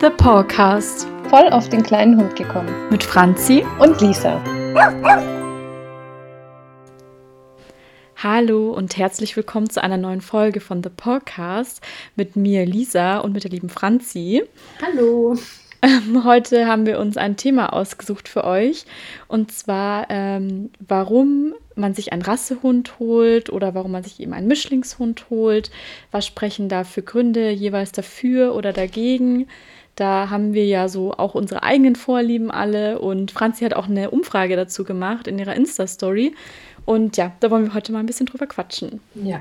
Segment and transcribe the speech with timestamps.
[0.00, 1.06] The Podcast.
[1.30, 2.68] Voll auf den kleinen Hund gekommen.
[2.90, 4.42] Mit Franzi und Lisa.
[8.16, 11.80] Hallo und herzlich willkommen zu einer neuen Folge von The Podcast
[12.16, 14.42] mit mir Lisa und mit der lieben Franzi.
[14.82, 15.36] Hallo.
[15.82, 18.86] Ähm, heute haben wir uns ein Thema ausgesucht für euch
[19.28, 24.48] und zwar, ähm, warum man sich einen Rassehund holt oder warum man sich eben einen
[24.48, 25.70] Mischlingshund holt.
[26.10, 29.46] Was sprechen da für Gründe jeweils dafür oder dagegen?
[29.96, 34.10] Da haben wir ja so auch unsere eigenen Vorlieben alle und Franzi hat auch eine
[34.10, 36.34] Umfrage dazu gemacht in ihrer Insta-Story.
[36.84, 39.00] Und ja, da wollen wir heute mal ein bisschen drüber quatschen.
[39.14, 39.40] Ja.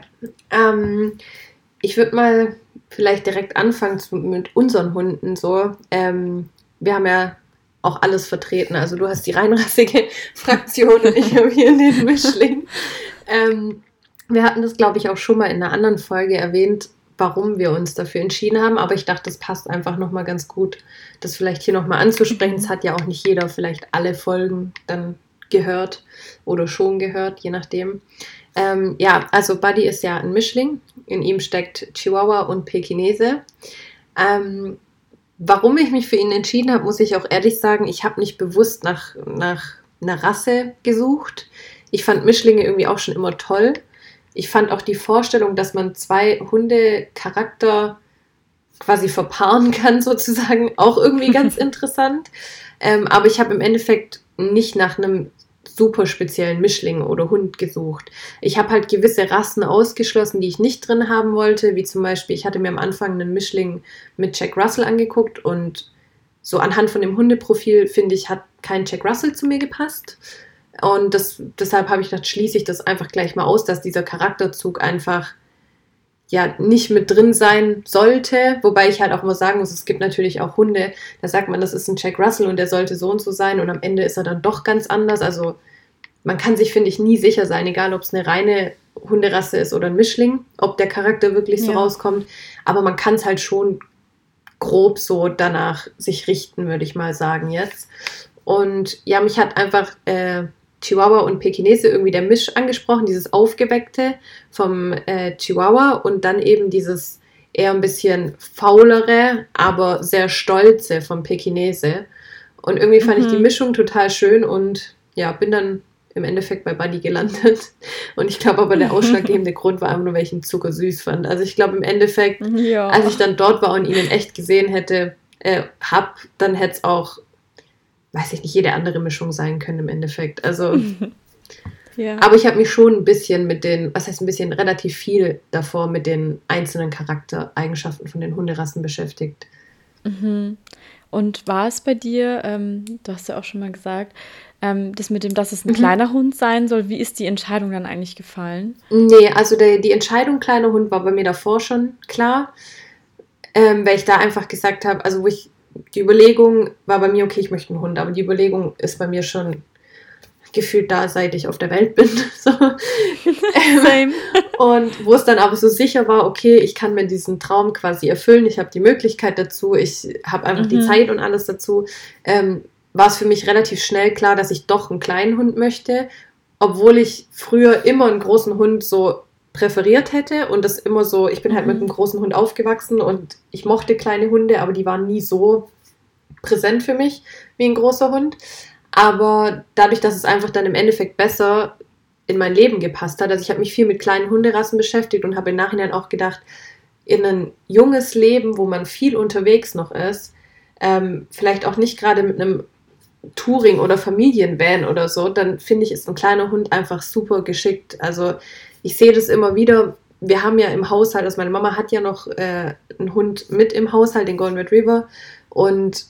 [0.52, 1.17] Ähm,
[1.81, 2.55] ich würde mal
[2.89, 5.71] vielleicht direkt anfangen zu, mit unseren Hunden so.
[5.91, 6.49] Ähm,
[6.80, 7.35] wir haben ja
[7.81, 8.75] auch alles vertreten.
[8.75, 12.67] Also du hast die reinrassige Fraktion und ich habe hier den Mischling.
[13.27, 13.83] Ähm,
[14.30, 17.72] wir hatten das, glaube ich, auch schon mal in einer anderen Folge erwähnt, warum wir
[17.72, 18.77] uns dafür entschieden haben.
[18.77, 20.77] Aber ich dachte, das passt einfach nochmal ganz gut,
[21.20, 22.55] das vielleicht hier nochmal anzusprechen.
[22.55, 25.16] Es hat ja auch nicht jeder vielleicht alle Folgen dann
[25.50, 26.03] gehört
[26.45, 28.02] oder schon gehört, je nachdem.
[28.55, 30.81] Ähm, ja, also Buddy ist ja ein Mischling.
[31.05, 33.42] In ihm steckt Chihuahua und Pekinese.
[34.17, 34.77] Ähm,
[35.38, 38.38] warum ich mich für ihn entschieden habe, muss ich auch ehrlich sagen, ich habe nicht
[38.38, 39.64] bewusst nach, nach
[40.02, 41.48] einer Rasse gesucht.
[41.92, 43.73] Ich fand Mischlinge irgendwie auch schon immer toll.
[44.34, 48.00] Ich fand auch die Vorstellung, dass man zwei Hunde-Charakter
[48.80, 52.30] quasi verpaaren kann, sozusagen, auch irgendwie ganz interessant.
[52.80, 55.31] Ähm, aber ich habe im Endeffekt nicht nach einem
[55.76, 58.11] super speziellen Mischling oder Hund gesucht.
[58.42, 62.36] Ich habe halt gewisse Rassen ausgeschlossen, die ich nicht drin haben wollte, wie zum Beispiel,
[62.36, 63.81] ich hatte mir am Anfang einen Mischling
[64.17, 65.92] mit Jack Russell angeguckt und
[66.42, 70.17] so anhand von dem Hundeprofil finde ich, hat kein Jack Russell zu mir gepasst.
[70.81, 74.03] Und das, deshalb habe ich gedacht, schließe ich das einfach gleich mal aus, dass dieser
[74.03, 75.33] Charakterzug einfach
[76.30, 78.57] ja nicht mit drin sein sollte.
[78.63, 81.61] Wobei ich halt auch immer sagen muss, es gibt natürlich auch Hunde, da sagt man,
[81.61, 84.03] das ist ein Jack Russell und der sollte so und so sein und am Ende
[84.03, 85.21] ist er dann doch ganz anders.
[85.21, 85.55] Also
[86.23, 88.73] man kann sich, finde ich, nie sicher sein, egal ob es eine reine
[89.09, 91.77] Hunderasse ist oder ein Mischling, ob der Charakter wirklich so ja.
[91.77, 92.25] rauskommt.
[92.65, 93.80] Aber man kann es halt schon
[94.59, 97.89] grob so danach sich richten, würde ich mal sagen jetzt.
[98.45, 100.43] Und ja, mich hat einfach äh,
[100.83, 104.16] Chihuahua und Pekinese irgendwie der Misch angesprochen, dieses Aufgeweckte
[104.52, 107.20] vom äh, Chihuahua und dann eben dieses
[107.54, 112.05] eher ein bisschen faulere, aber sehr stolze vom Pekinese.
[112.61, 113.26] Und irgendwie fand mhm.
[113.26, 113.43] ich die mhm.
[113.43, 115.82] Mischung total schön und ja, bin dann
[116.16, 117.72] im Endeffekt bei Buddy gelandet.
[118.16, 121.26] Und ich glaube aber, der ausschlaggebende Grund war einfach nur, weil ich ihn zuckersüß fand.
[121.26, 122.88] Also ich glaube im Endeffekt, ja.
[122.88, 126.73] als ich dann dort war und ihn in echt gesehen hätte, äh, hab, dann hätte
[126.73, 127.17] es auch
[128.13, 130.45] weiß ich nicht, jede andere Mischung sein können im Endeffekt.
[130.45, 130.79] Also,
[131.97, 132.18] ja.
[132.21, 135.41] aber ich habe mich schon ein bisschen mit den, was heißt ein bisschen, relativ viel
[135.51, 139.47] davor mit den einzelnen Charaktereigenschaften von den Hunderassen beschäftigt.
[140.03, 140.57] Mhm.
[141.09, 144.15] Und war es bei dir, ähm, du hast ja auch schon mal gesagt,
[144.63, 145.75] ähm, das mit dem, dass es ein mhm.
[145.75, 148.75] kleiner Hund sein soll, wie ist die Entscheidung dann eigentlich gefallen?
[148.89, 152.53] Nee, also der, die Entscheidung kleiner Hund war bei mir davor schon klar,
[153.53, 155.51] ähm, weil ich da einfach gesagt habe, also wo ich
[155.95, 159.07] die Überlegung war bei mir, okay, ich möchte einen Hund, aber die Überlegung ist bei
[159.07, 159.63] mir schon
[160.54, 162.10] gefühlt da, seit ich auf der Welt bin.
[162.39, 162.51] So.
[164.57, 168.07] Und wo es dann aber so sicher war, okay, ich kann mir diesen Traum quasi
[168.07, 170.69] erfüllen, ich habe die Möglichkeit dazu, ich habe einfach mhm.
[170.69, 171.86] die Zeit und alles dazu,
[172.24, 172.63] ähm,
[172.94, 176.10] war es für mich relativ schnell klar, dass ich doch einen kleinen Hund möchte,
[176.60, 181.44] obwohl ich früher immer einen großen Hund so präferiert hätte und das immer so, ich
[181.44, 181.83] bin halt mit mhm.
[181.83, 185.69] einem großen Hund aufgewachsen und ich mochte kleine Hunde, aber die waren nie so
[186.41, 187.24] präsent für mich
[187.57, 188.36] wie ein großer Hund.
[188.92, 191.77] Aber dadurch, dass es einfach dann im Endeffekt besser
[192.27, 195.36] in mein Leben gepasst hat, also ich habe mich viel mit kleinen Hunderassen beschäftigt und
[195.36, 196.42] habe im Nachhinein auch gedacht,
[197.06, 200.33] in ein junges Leben, wo man viel unterwegs noch ist,
[200.80, 202.63] ähm, vielleicht auch nicht gerade mit einem
[203.36, 208.01] Touring- oder Familienvan oder so, dann finde ich, ist ein kleiner Hund einfach super geschickt.
[208.01, 208.36] Also
[208.83, 209.98] ich sehe das immer wieder.
[210.21, 213.74] Wir haben ja im Haushalt, also meine Mama hat ja noch äh, einen Hund mit
[213.74, 215.07] im Haushalt, den Golden Retriever.
[215.50, 216.06] Und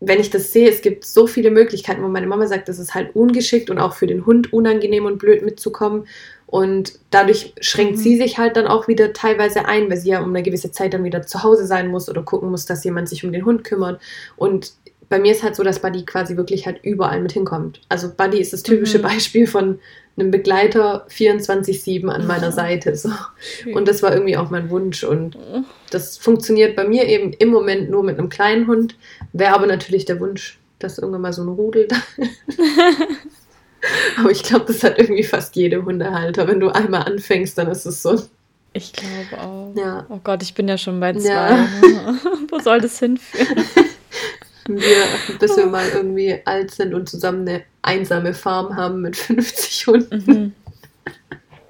[0.00, 2.94] wenn ich das sehe, es gibt so viele Möglichkeiten, wo meine Mama sagt, das ist
[2.94, 6.06] halt ungeschickt und auch für den Hund unangenehm und blöd mitzukommen.
[6.46, 8.02] Und dadurch schränkt mhm.
[8.02, 10.94] sie sich halt dann auch wieder teilweise ein, weil sie ja um eine gewisse Zeit
[10.94, 13.64] dann wieder zu Hause sein muss oder gucken muss, dass jemand sich um den Hund
[13.64, 14.00] kümmert.
[14.36, 14.72] Und
[15.08, 17.80] bei mir ist halt so, dass Buddy quasi wirklich halt überall mit hinkommt.
[17.88, 19.02] Also Buddy ist das typische mhm.
[19.02, 19.78] Beispiel von
[20.16, 22.94] einem Begleiter 24-7 an meiner Seite.
[22.96, 23.10] So.
[23.72, 25.04] Und das war irgendwie auch mein Wunsch.
[25.04, 25.38] Und
[25.90, 28.96] das funktioniert bei mir eben im Moment nur mit einem kleinen Hund.
[29.32, 31.96] Wäre aber natürlich der Wunsch, dass irgendwann mal so ein Rudel da
[34.18, 36.48] Aber ich glaube, das hat irgendwie fast jede Hundehalter.
[36.48, 38.20] Wenn du einmal anfängst, dann ist es so.
[38.72, 39.72] Ich glaube auch.
[39.76, 40.06] Ja.
[40.08, 41.28] Oh Gott, ich bin ja schon bei zwei.
[41.28, 41.66] Ja.
[42.50, 43.64] Wo soll das hinführen?
[44.68, 49.86] Wir, bis wir mal irgendwie alt sind und zusammen eine einsame Farm haben mit 50
[49.86, 50.24] Hunden.
[50.26, 50.52] Mhm.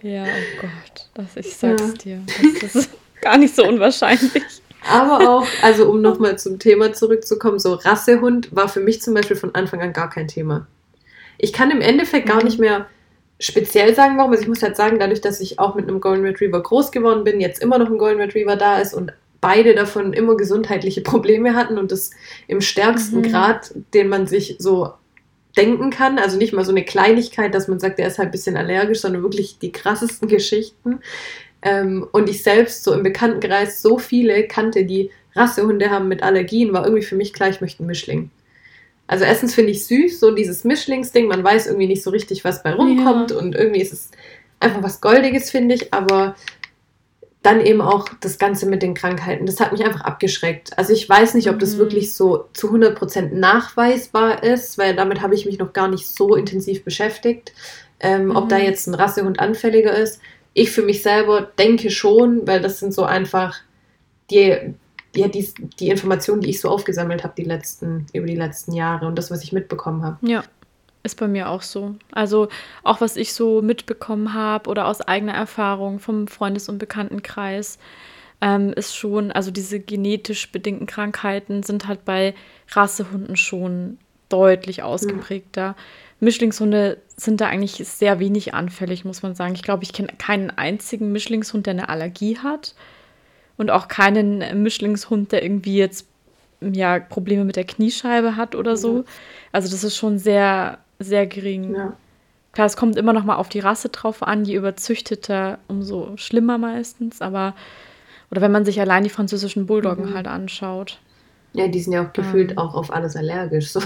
[0.02, 1.92] Ja, oh Gott, das, ich sag's ja.
[1.92, 2.22] dir.
[2.60, 2.90] Das ist
[3.20, 4.42] gar nicht so unwahrscheinlich.
[4.88, 9.36] Aber auch, also um nochmal zum Thema zurückzukommen, so Rassehund war für mich zum Beispiel
[9.36, 10.66] von Anfang an gar kein Thema.
[11.36, 12.44] Ich kann im Endeffekt gar mhm.
[12.44, 12.86] nicht mehr
[13.40, 14.30] speziell sagen, warum.
[14.30, 17.24] Also ich muss halt sagen, dadurch, dass ich auch mit einem Golden Retriever groß geworden
[17.24, 21.54] bin, jetzt immer noch ein Golden Retriever da ist und beide davon immer gesundheitliche Probleme
[21.54, 22.10] hatten und das
[22.46, 23.30] im stärksten mhm.
[23.30, 24.92] Grad, den man sich so
[25.56, 26.18] denken kann.
[26.18, 29.00] Also nicht mal so eine Kleinigkeit, dass man sagt, der ist halt ein bisschen allergisch,
[29.00, 31.00] sondern wirklich die krassesten Geschichten.
[31.62, 36.72] Ähm, und ich selbst so im Bekanntenkreis so viele kannte, die Rassehunde haben mit Allergien,
[36.72, 38.30] war irgendwie für mich klar, ich möchte einen Mischling.
[39.06, 42.62] Also erstens finde ich süß, so dieses Mischlingsding, man weiß irgendwie nicht so richtig, was
[42.62, 43.38] bei rumkommt ja.
[43.38, 44.10] und irgendwie ist es
[44.60, 46.36] einfach was Goldiges, finde ich, aber
[47.42, 49.46] dann eben auch das Ganze mit den Krankheiten.
[49.46, 50.76] Das hat mich einfach abgeschreckt.
[50.76, 51.78] Also ich weiß nicht, ob das mhm.
[51.78, 56.34] wirklich so zu 100% nachweisbar ist, weil damit habe ich mich noch gar nicht so
[56.34, 57.52] intensiv beschäftigt,
[58.00, 58.36] ähm, mhm.
[58.36, 58.64] ob da mhm.
[58.64, 60.20] jetzt ein Rassehund anfälliger ist.
[60.52, 63.56] Ich für mich selber denke schon, weil das sind so einfach
[64.30, 64.74] die,
[65.14, 65.48] ja, die,
[65.78, 69.30] die Informationen, die ich so aufgesammelt habe die letzten, über die letzten Jahre und das,
[69.30, 70.18] was ich mitbekommen habe.
[70.26, 70.42] Ja.
[71.08, 71.94] Ist bei mir auch so.
[72.12, 72.48] Also
[72.82, 77.78] auch was ich so mitbekommen habe oder aus eigener Erfahrung vom Freundes- und Bekanntenkreis
[78.42, 82.34] ähm, ist schon, also diese genetisch bedingten Krankheiten sind halt bei
[82.72, 83.96] Rassehunden schon
[84.28, 85.70] deutlich ausgeprägter.
[85.70, 86.26] Mhm.
[86.26, 89.54] Mischlingshunde sind da eigentlich sehr wenig anfällig, muss man sagen.
[89.54, 92.74] Ich glaube, ich kenne keinen einzigen Mischlingshund, der eine Allergie hat.
[93.56, 96.06] Und auch keinen Mischlingshund, der irgendwie jetzt
[96.60, 99.06] ja, Probleme mit der Kniescheibe hat oder so.
[99.52, 101.74] Also das ist schon sehr sehr gering.
[101.74, 101.96] Ja.
[102.52, 104.44] Klar, es kommt immer noch mal auf die Rasse drauf an.
[104.44, 107.20] Je überzüchteter, umso schlimmer meistens.
[107.20, 107.54] Aber,
[108.30, 110.14] oder wenn man sich allein die französischen Bulldoggen mhm.
[110.14, 110.98] halt anschaut.
[111.52, 112.58] Ja, die sind ja auch gefühlt ähm.
[112.58, 113.70] auch auf alles allergisch.
[113.70, 113.80] So.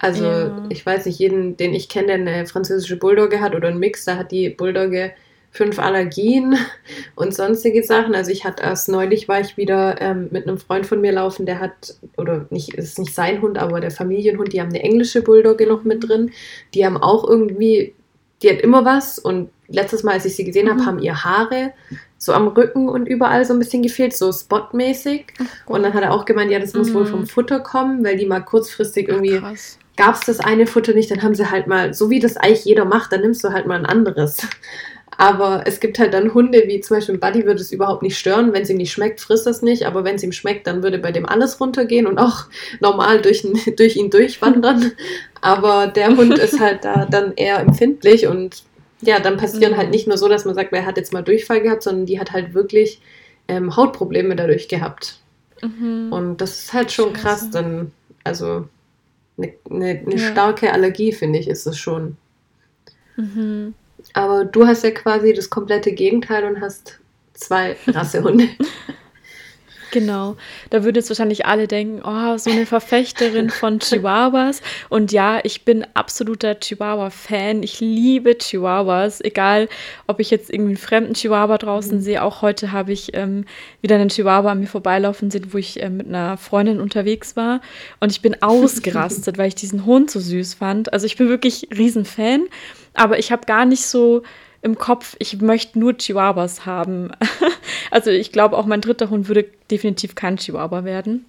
[0.00, 0.64] Also, ja.
[0.70, 4.04] ich weiß nicht, jeden, den ich kenne, der eine französische Bulldogge hat oder einen Mix,
[4.04, 5.12] da hat die Bulldogge
[5.52, 6.56] fünf Allergien
[7.14, 8.14] und sonstige Sachen.
[8.14, 11.44] Also ich hatte erst neulich war ich wieder ähm, mit einem Freund von mir laufen,
[11.44, 15.20] der hat, oder nicht, ist nicht sein Hund, aber der Familienhund, die haben eine englische
[15.20, 16.30] Bulldogge noch mit drin.
[16.74, 17.94] Die haben auch irgendwie,
[18.42, 20.86] die hat immer was und letztes Mal, als ich sie gesehen habe, mhm.
[20.86, 21.72] haben ihr Haare
[22.16, 25.26] so am Rücken und überall so ein bisschen gefehlt, so spotmäßig.
[25.66, 26.94] Oh und dann hat er auch gemeint, ja, das muss mhm.
[26.94, 29.40] wohl vom Futter kommen, weil die mal kurzfristig irgendwie
[29.96, 32.64] gab es das eine Futter nicht, dann haben sie halt mal, so wie das eigentlich
[32.64, 34.38] jeder macht, dann nimmst du halt mal ein anderes.
[35.18, 38.52] Aber es gibt halt dann Hunde, wie zum Beispiel Buddy würde es überhaupt nicht stören.
[38.52, 39.86] Wenn es ihm nicht schmeckt, frisst es nicht.
[39.86, 42.46] Aber wenn es ihm schmeckt, dann würde bei dem alles runtergehen und auch
[42.80, 44.92] normal durch, durch ihn durchwandern.
[45.40, 48.62] Aber der Hund ist halt da dann eher empfindlich und
[49.00, 49.92] ja, dann passieren halt mhm.
[49.92, 52.30] nicht nur so, dass man sagt, wer hat jetzt mal Durchfall gehabt, sondern die hat
[52.30, 53.00] halt wirklich
[53.48, 55.18] ähm, Hautprobleme dadurch gehabt.
[55.60, 56.12] Mhm.
[56.12, 57.22] Und das ist halt schon Scheiße.
[57.22, 57.90] krass, dann,
[58.22, 58.68] also
[59.36, 60.30] eine, eine, eine ja.
[60.30, 62.16] starke Allergie, finde ich, ist es schon.
[63.16, 63.74] Mhm.
[64.14, 67.00] Aber du hast ja quasi das komplette Gegenteil und hast
[67.34, 68.48] zwei Rassehunde.
[69.92, 70.36] Genau.
[70.70, 74.62] Da würden jetzt wahrscheinlich alle denken, oh, so eine Verfechterin von Chihuahuas.
[74.88, 77.62] Und ja, ich bin absoluter Chihuahua-Fan.
[77.62, 79.20] Ich liebe Chihuahuas.
[79.20, 79.68] Egal,
[80.06, 82.00] ob ich jetzt irgendwie einen fremden Chihuahua draußen mhm.
[82.00, 82.22] sehe.
[82.22, 83.44] Auch heute habe ich ähm,
[83.82, 87.60] wieder einen Chihuahua an mir vorbeilaufen sehen, wo ich äh, mit einer Freundin unterwegs war.
[88.00, 90.90] Und ich bin ausgerastet, weil ich diesen Hund so süß fand.
[90.94, 92.46] Also ich bin wirklich Riesenfan.
[92.94, 94.22] Aber ich habe gar nicht so
[94.62, 97.10] im Kopf, ich möchte nur Chihuahuas haben.
[97.90, 101.26] also ich glaube, auch mein dritter Hund würde definitiv kein Chihuahua werden.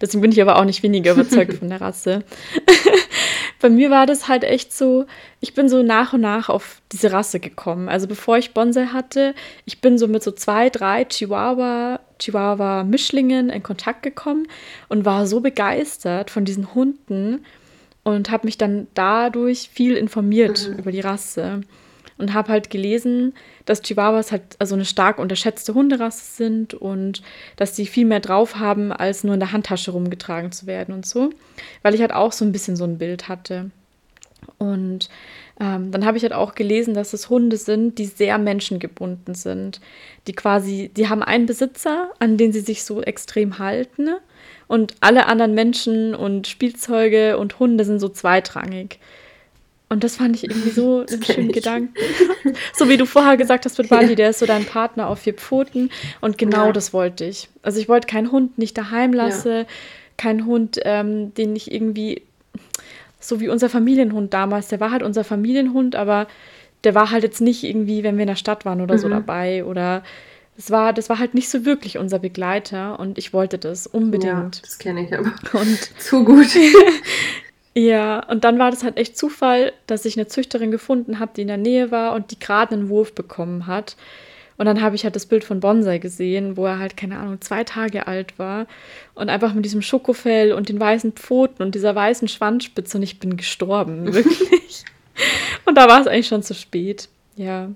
[0.00, 2.24] Deswegen bin ich aber auch nicht weniger überzeugt von der Rasse.
[3.60, 5.06] Bei mir war das halt echt so,
[5.40, 7.88] ich bin so nach und nach auf diese Rasse gekommen.
[7.88, 9.34] Also bevor ich Bonsai hatte,
[9.64, 14.46] ich bin so mit so zwei, drei Chihuahua, Chihuahua-Mischlingen in Kontakt gekommen
[14.88, 17.44] und war so begeistert von diesen Hunden
[18.04, 20.78] und habe mich dann dadurch viel informiert mhm.
[20.78, 21.62] über die Rasse
[22.18, 27.22] und habe halt gelesen, dass Chihuahuas halt also eine stark unterschätzte Hunderasse sind und
[27.56, 31.06] dass sie viel mehr drauf haben, als nur in der Handtasche rumgetragen zu werden und
[31.06, 31.30] so,
[31.82, 33.70] weil ich halt auch so ein bisschen so ein Bild hatte.
[34.58, 35.08] Und
[35.60, 39.80] ähm, dann habe ich halt auch gelesen, dass es Hunde sind, die sehr menschengebunden sind,
[40.26, 44.10] die quasi, die haben einen Besitzer, an den sie sich so extrem halten
[44.66, 48.98] und alle anderen Menschen und Spielzeuge und Hunde sind so zweitrangig.
[49.94, 51.94] Und das fand ich irgendwie so einen schönen Gedanken.
[52.74, 54.14] so wie du vorher gesagt hast mit Bali, ja.
[54.16, 55.90] der ist so dein Partner auf vier Pfoten.
[56.20, 56.72] Und genau ja.
[56.72, 57.48] das wollte ich.
[57.62, 59.66] Also ich wollte keinen Hund nicht daheim lasse, ja.
[60.16, 62.22] keinen Hund, ähm, den ich irgendwie,
[63.20, 66.26] so wie unser Familienhund damals, der war halt unser Familienhund, aber
[66.82, 68.98] der war halt jetzt nicht irgendwie, wenn wir in der Stadt waren oder mhm.
[68.98, 70.02] so dabei oder
[70.56, 74.32] das war, das war halt nicht so wirklich unser Begleiter und ich wollte das unbedingt.
[74.32, 75.32] Ja, das kenne ich aber.
[75.52, 76.48] Und zu gut.
[77.74, 81.42] Ja, und dann war das halt echt Zufall, dass ich eine Züchterin gefunden habe, die
[81.42, 83.96] in der Nähe war und die gerade einen Wurf bekommen hat.
[84.56, 87.40] Und dann habe ich halt das Bild von Bonsai gesehen, wo er halt, keine Ahnung,
[87.40, 88.66] zwei Tage alt war.
[89.14, 93.18] Und einfach mit diesem Schokofell und den weißen Pfoten und dieser weißen Schwanzspitze und ich
[93.18, 94.84] bin gestorben, wirklich.
[95.64, 97.08] und da war es eigentlich schon zu spät.
[97.34, 97.70] Ja.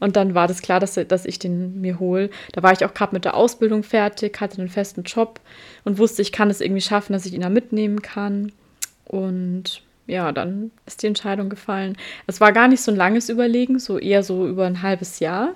[0.00, 2.30] Und dann war das klar, dass, dass ich den mir hole.
[2.52, 5.40] Da war ich auch gerade mit der Ausbildung fertig, hatte einen festen Job
[5.84, 8.52] und wusste, ich kann es irgendwie schaffen, dass ich ihn da mitnehmen kann.
[9.14, 11.96] Und ja, dann ist die Entscheidung gefallen.
[12.26, 15.54] Es war gar nicht so ein langes Überlegen, so eher so über ein halbes Jahr.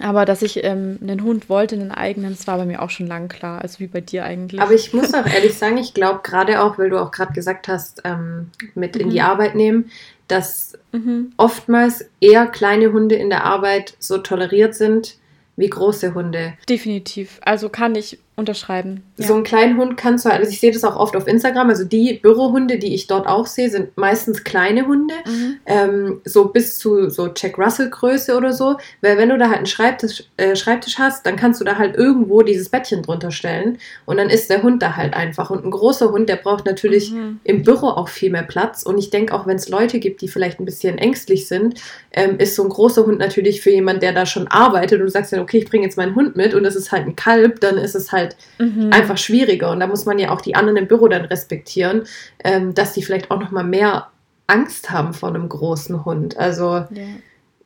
[0.00, 3.06] Aber dass ich ähm, einen Hund wollte, einen eigenen, das war bei mir auch schon
[3.06, 4.60] lang klar, also wie bei dir eigentlich.
[4.60, 7.68] Aber ich muss auch ehrlich sagen, ich glaube gerade auch, weil du auch gerade gesagt
[7.68, 9.00] hast, ähm, mit mhm.
[9.02, 9.24] in die mhm.
[9.24, 9.90] Arbeit nehmen,
[10.26, 11.32] dass mhm.
[11.36, 15.16] oftmals eher kleine Hunde in der Arbeit so toleriert sind
[15.56, 16.54] wie große Hunde.
[16.68, 17.38] Definitiv.
[17.42, 19.04] Also kann ich unterschreiben.
[19.16, 19.28] Ja.
[19.28, 21.84] So einen kleinen Hund kannst du, also ich sehe das auch oft auf Instagram, also
[21.84, 25.56] die Bürohunde, die ich dort auch sehe, sind meistens kleine Hunde, mhm.
[25.66, 29.58] ähm, so bis zu so Jack Russell Größe oder so, weil wenn du da halt
[29.58, 33.78] einen Schreibtisch, äh, Schreibtisch hast, dann kannst du da halt irgendwo dieses Bettchen drunter stellen
[34.06, 37.12] und dann ist der Hund da halt einfach und ein großer Hund, der braucht natürlich
[37.12, 37.38] mhm.
[37.44, 40.28] im Büro auch viel mehr Platz und ich denke auch, wenn es Leute gibt, die
[40.28, 41.80] vielleicht ein bisschen ängstlich sind,
[42.12, 45.10] ähm, ist so ein großer Hund natürlich für jemanden, der da schon arbeitet und du
[45.10, 47.60] sagst dann, okay, ich bringe jetzt meinen Hund mit und das ist halt ein Kalb,
[47.60, 48.92] dann ist es halt halt mhm.
[48.92, 49.70] einfach schwieriger.
[49.70, 52.04] Und da muss man ja auch die anderen im Büro dann respektieren,
[52.44, 54.08] ähm, dass die vielleicht auch noch mal mehr
[54.46, 56.36] Angst haben vor einem großen Hund.
[56.36, 57.06] Also ja.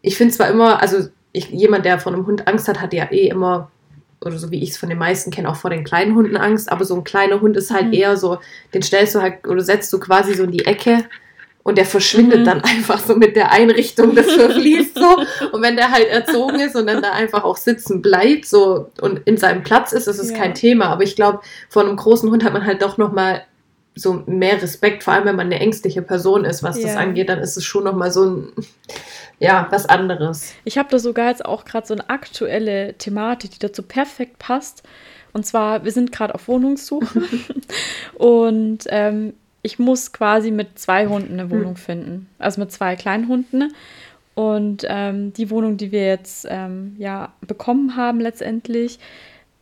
[0.03, 3.11] ich finde zwar immer, also ich, jemand, der vor einem Hund Angst hat, hat ja
[3.11, 3.71] eh immer
[4.21, 6.73] oder so wie ich es von den meisten kenne, auch vor den kleinen Hunden Angst,
[6.73, 7.93] aber so ein kleiner Hund ist halt mhm.
[7.93, 8.39] eher so,
[8.73, 11.05] den stellst du halt oder setzt du quasi so in die Ecke
[11.65, 12.45] und der verschwindet mhm.
[12.45, 15.17] dann einfach so mit der Einrichtung, das verfließt so.
[15.51, 19.21] Und wenn der halt erzogen ist und dann da einfach auch sitzen bleibt so und
[19.25, 20.37] in seinem Platz ist, ist ja.
[20.37, 20.87] kein Thema.
[20.87, 23.43] Aber ich glaube, vor einem großen Hund hat man halt doch nochmal
[23.97, 26.89] so mehr Respekt, vor allem wenn man eine ängstliche Person ist, was ja.
[26.89, 28.53] das angeht, dann ist es schon nochmal so ein,
[29.39, 30.53] ja, was anderes.
[30.65, 34.83] Ich habe da sogar jetzt auch gerade so eine aktuelle Thematik, die dazu perfekt passt.
[35.33, 37.23] Und zwar, wir sind gerade auf Wohnungssuche
[38.15, 41.77] und ähm, ich muss quasi mit zwei Hunden eine Wohnung hm.
[41.77, 42.29] finden.
[42.39, 43.73] Also mit zwei kleinen Hunden.
[44.35, 48.99] Und ähm, die Wohnung, die wir jetzt ähm, ja bekommen haben letztendlich,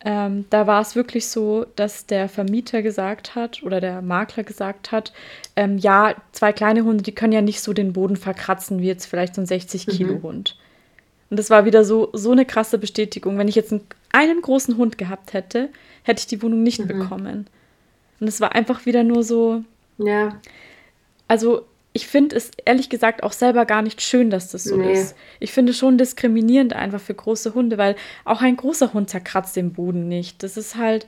[0.03, 4.91] ähm, da war es wirklich so, dass der Vermieter gesagt hat oder der Makler gesagt
[4.91, 5.13] hat,
[5.55, 9.05] ähm, ja, zwei kleine Hunde, die können ja nicht so den Boden verkratzen wie jetzt
[9.05, 10.23] vielleicht so ein 60 Kilo mhm.
[10.23, 10.57] Hund.
[11.29, 13.37] Und das war wieder so, so eine krasse Bestätigung.
[13.37, 13.81] Wenn ich jetzt einen,
[14.11, 15.69] einen großen Hund gehabt hätte,
[16.03, 16.87] hätte ich die Wohnung nicht mhm.
[16.87, 17.47] bekommen.
[18.19, 19.63] Und es war einfach wieder nur so,
[19.97, 20.39] ja.
[21.27, 24.93] Also ich finde es ehrlich gesagt auch selber gar nicht schön, dass das so nee.
[24.93, 25.15] ist.
[25.39, 27.95] Ich finde schon diskriminierend einfach für große Hunde, weil
[28.25, 30.41] auch ein großer Hund zerkratzt den Boden nicht.
[30.41, 31.07] Das ist halt.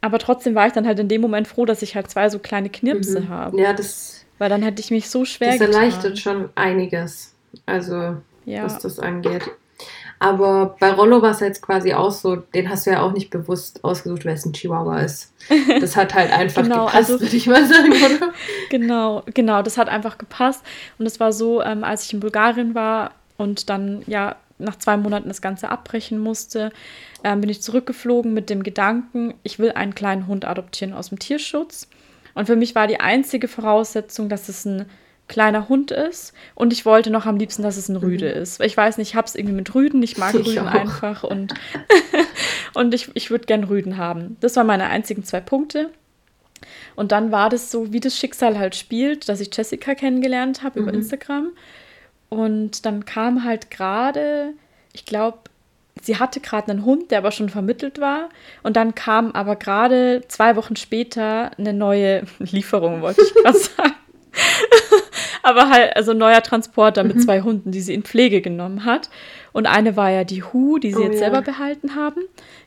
[0.00, 2.38] Aber trotzdem war ich dann halt in dem Moment froh, dass ich halt zwei so
[2.38, 3.28] kleine Knirpse mhm.
[3.28, 3.60] habe.
[3.60, 4.24] Ja, das.
[4.38, 6.16] Weil dann hätte ich mich so schwer Das erleichtert getan.
[6.16, 7.34] schon einiges.
[7.66, 8.62] Also, ja.
[8.62, 9.50] was das angeht.
[10.20, 13.30] Aber bei Rollo war es jetzt quasi auch so, den hast du ja auch nicht
[13.30, 15.32] bewusst ausgesucht, wer es ein Chihuahua ist.
[15.80, 18.32] Das hat halt einfach genau, gepasst, also, würde ich mal sagen, oder?
[18.70, 20.64] Genau, genau, das hat einfach gepasst.
[20.98, 24.96] Und es war so, ähm, als ich in Bulgarien war und dann ja nach zwei
[24.96, 26.72] Monaten das Ganze abbrechen musste,
[27.22, 31.18] ähm, bin ich zurückgeflogen mit dem Gedanken, ich will einen kleinen Hund adoptieren aus dem
[31.18, 31.88] Tierschutz.
[32.34, 34.86] Und für mich war die einzige Voraussetzung, dass es ein
[35.28, 38.42] kleiner Hund ist und ich wollte noch am liebsten, dass es ein Rüde mhm.
[38.42, 38.60] ist.
[38.60, 40.72] Ich weiß nicht, ich habe es irgendwie mit Rüden, ich mag ich Rüden auch.
[40.72, 41.54] einfach und,
[42.74, 44.36] und ich, ich würde gern Rüden haben.
[44.40, 45.90] Das waren meine einzigen zwei Punkte.
[46.96, 50.80] Und dann war das so, wie das Schicksal halt spielt, dass ich Jessica kennengelernt habe
[50.80, 50.88] mhm.
[50.88, 51.52] über Instagram.
[52.28, 54.54] Und dann kam halt gerade,
[54.92, 55.38] ich glaube,
[56.02, 58.28] sie hatte gerade einen Hund, der aber schon vermittelt war.
[58.62, 63.94] Und dann kam aber gerade zwei Wochen später eine neue Lieferung, wollte ich gerade sagen.
[65.42, 67.08] Aber halt, also neuer Transporter mhm.
[67.08, 69.10] mit zwei Hunden, die sie in Pflege genommen hat.
[69.52, 71.30] Und eine war ja die Hu, die sie oh, jetzt ja.
[71.30, 72.22] selber behalten haben.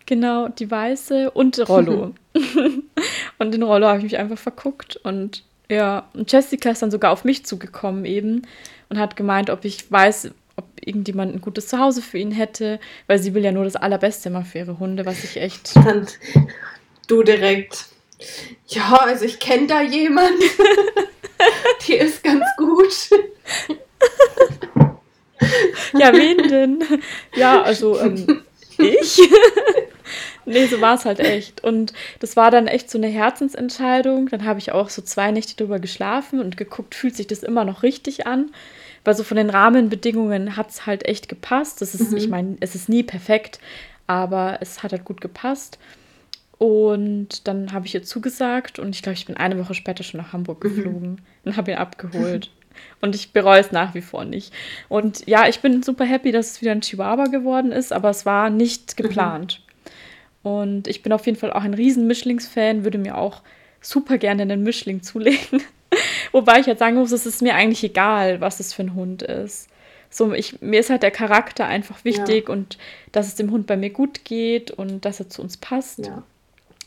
[0.05, 2.13] Genau, die weiße und Rollo.
[3.39, 4.97] und in Rollo habe ich mich einfach verguckt.
[4.97, 8.41] Und ja, und Jessica ist dann sogar auf mich zugekommen eben
[8.89, 13.19] und hat gemeint, ob ich weiß, ob irgendjemand ein gutes Zuhause für ihn hätte, weil
[13.19, 15.75] sie will ja nur das Allerbeste immer für ihre Hunde, was ich echt.
[15.75, 16.07] Dann
[17.07, 17.85] du direkt.
[18.67, 20.41] Ja, also ich kenne da jemanden.
[21.87, 23.09] Die ist ganz gut.
[25.93, 26.83] ja, wen denn?
[27.35, 28.43] Ja, also ähm,
[28.77, 29.19] ich.
[30.45, 31.63] nee, so war es halt echt.
[31.63, 34.29] Und das war dann echt so eine Herzensentscheidung.
[34.29, 37.65] Dann habe ich auch so zwei Nächte drüber geschlafen und geguckt, fühlt sich das immer
[37.65, 38.51] noch richtig an.
[39.03, 41.81] Weil so von den Rahmenbedingungen hat es halt echt gepasst.
[41.81, 42.17] Das ist, mhm.
[42.17, 43.59] ich meine, es ist nie perfekt,
[44.05, 45.79] aber es hat halt gut gepasst.
[46.61, 50.19] Und dann habe ich ihr zugesagt und ich glaube, ich bin eine Woche später schon
[50.21, 50.69] nach Hamburg mhm.
[50.69, 51.17] geflogen mhm.
[51.43, 52.51] und habe ihn abgeholt.
[53.01, 54.53] Und ich bereue es nach wie vor nicht.
[54.87, 58.25] Und ja, ich bin super happy, dass es wieder ein Chihuahua geworden ist, aber es
[58.25, 59.03] war nicht mhm.
[59.03, 59.61] geplant.
[60.43, 60.49] Mhm.
[60.49, 63.41] Und ich bin auf jeden Fall auch ein riesen Mischlingsfan, würde mir auch
[63.81, 65.61] super gerne einen Mischling zulegen.
[66.31, 69.23] Wobei ich jetzt sagen muss, es ist mir eigentlich egal, was es für ein Hund
[69.23, 69.67] ist.
[70.09, 72.53] So, ich, mir ist halt der Charakter einfach wichtig ja.
[72.53, 72.77] und
[73.11, 76.05] dass es dem Hund bei mir gut geht und dass er zu uns passt.
[76.05, 76.23] Ja.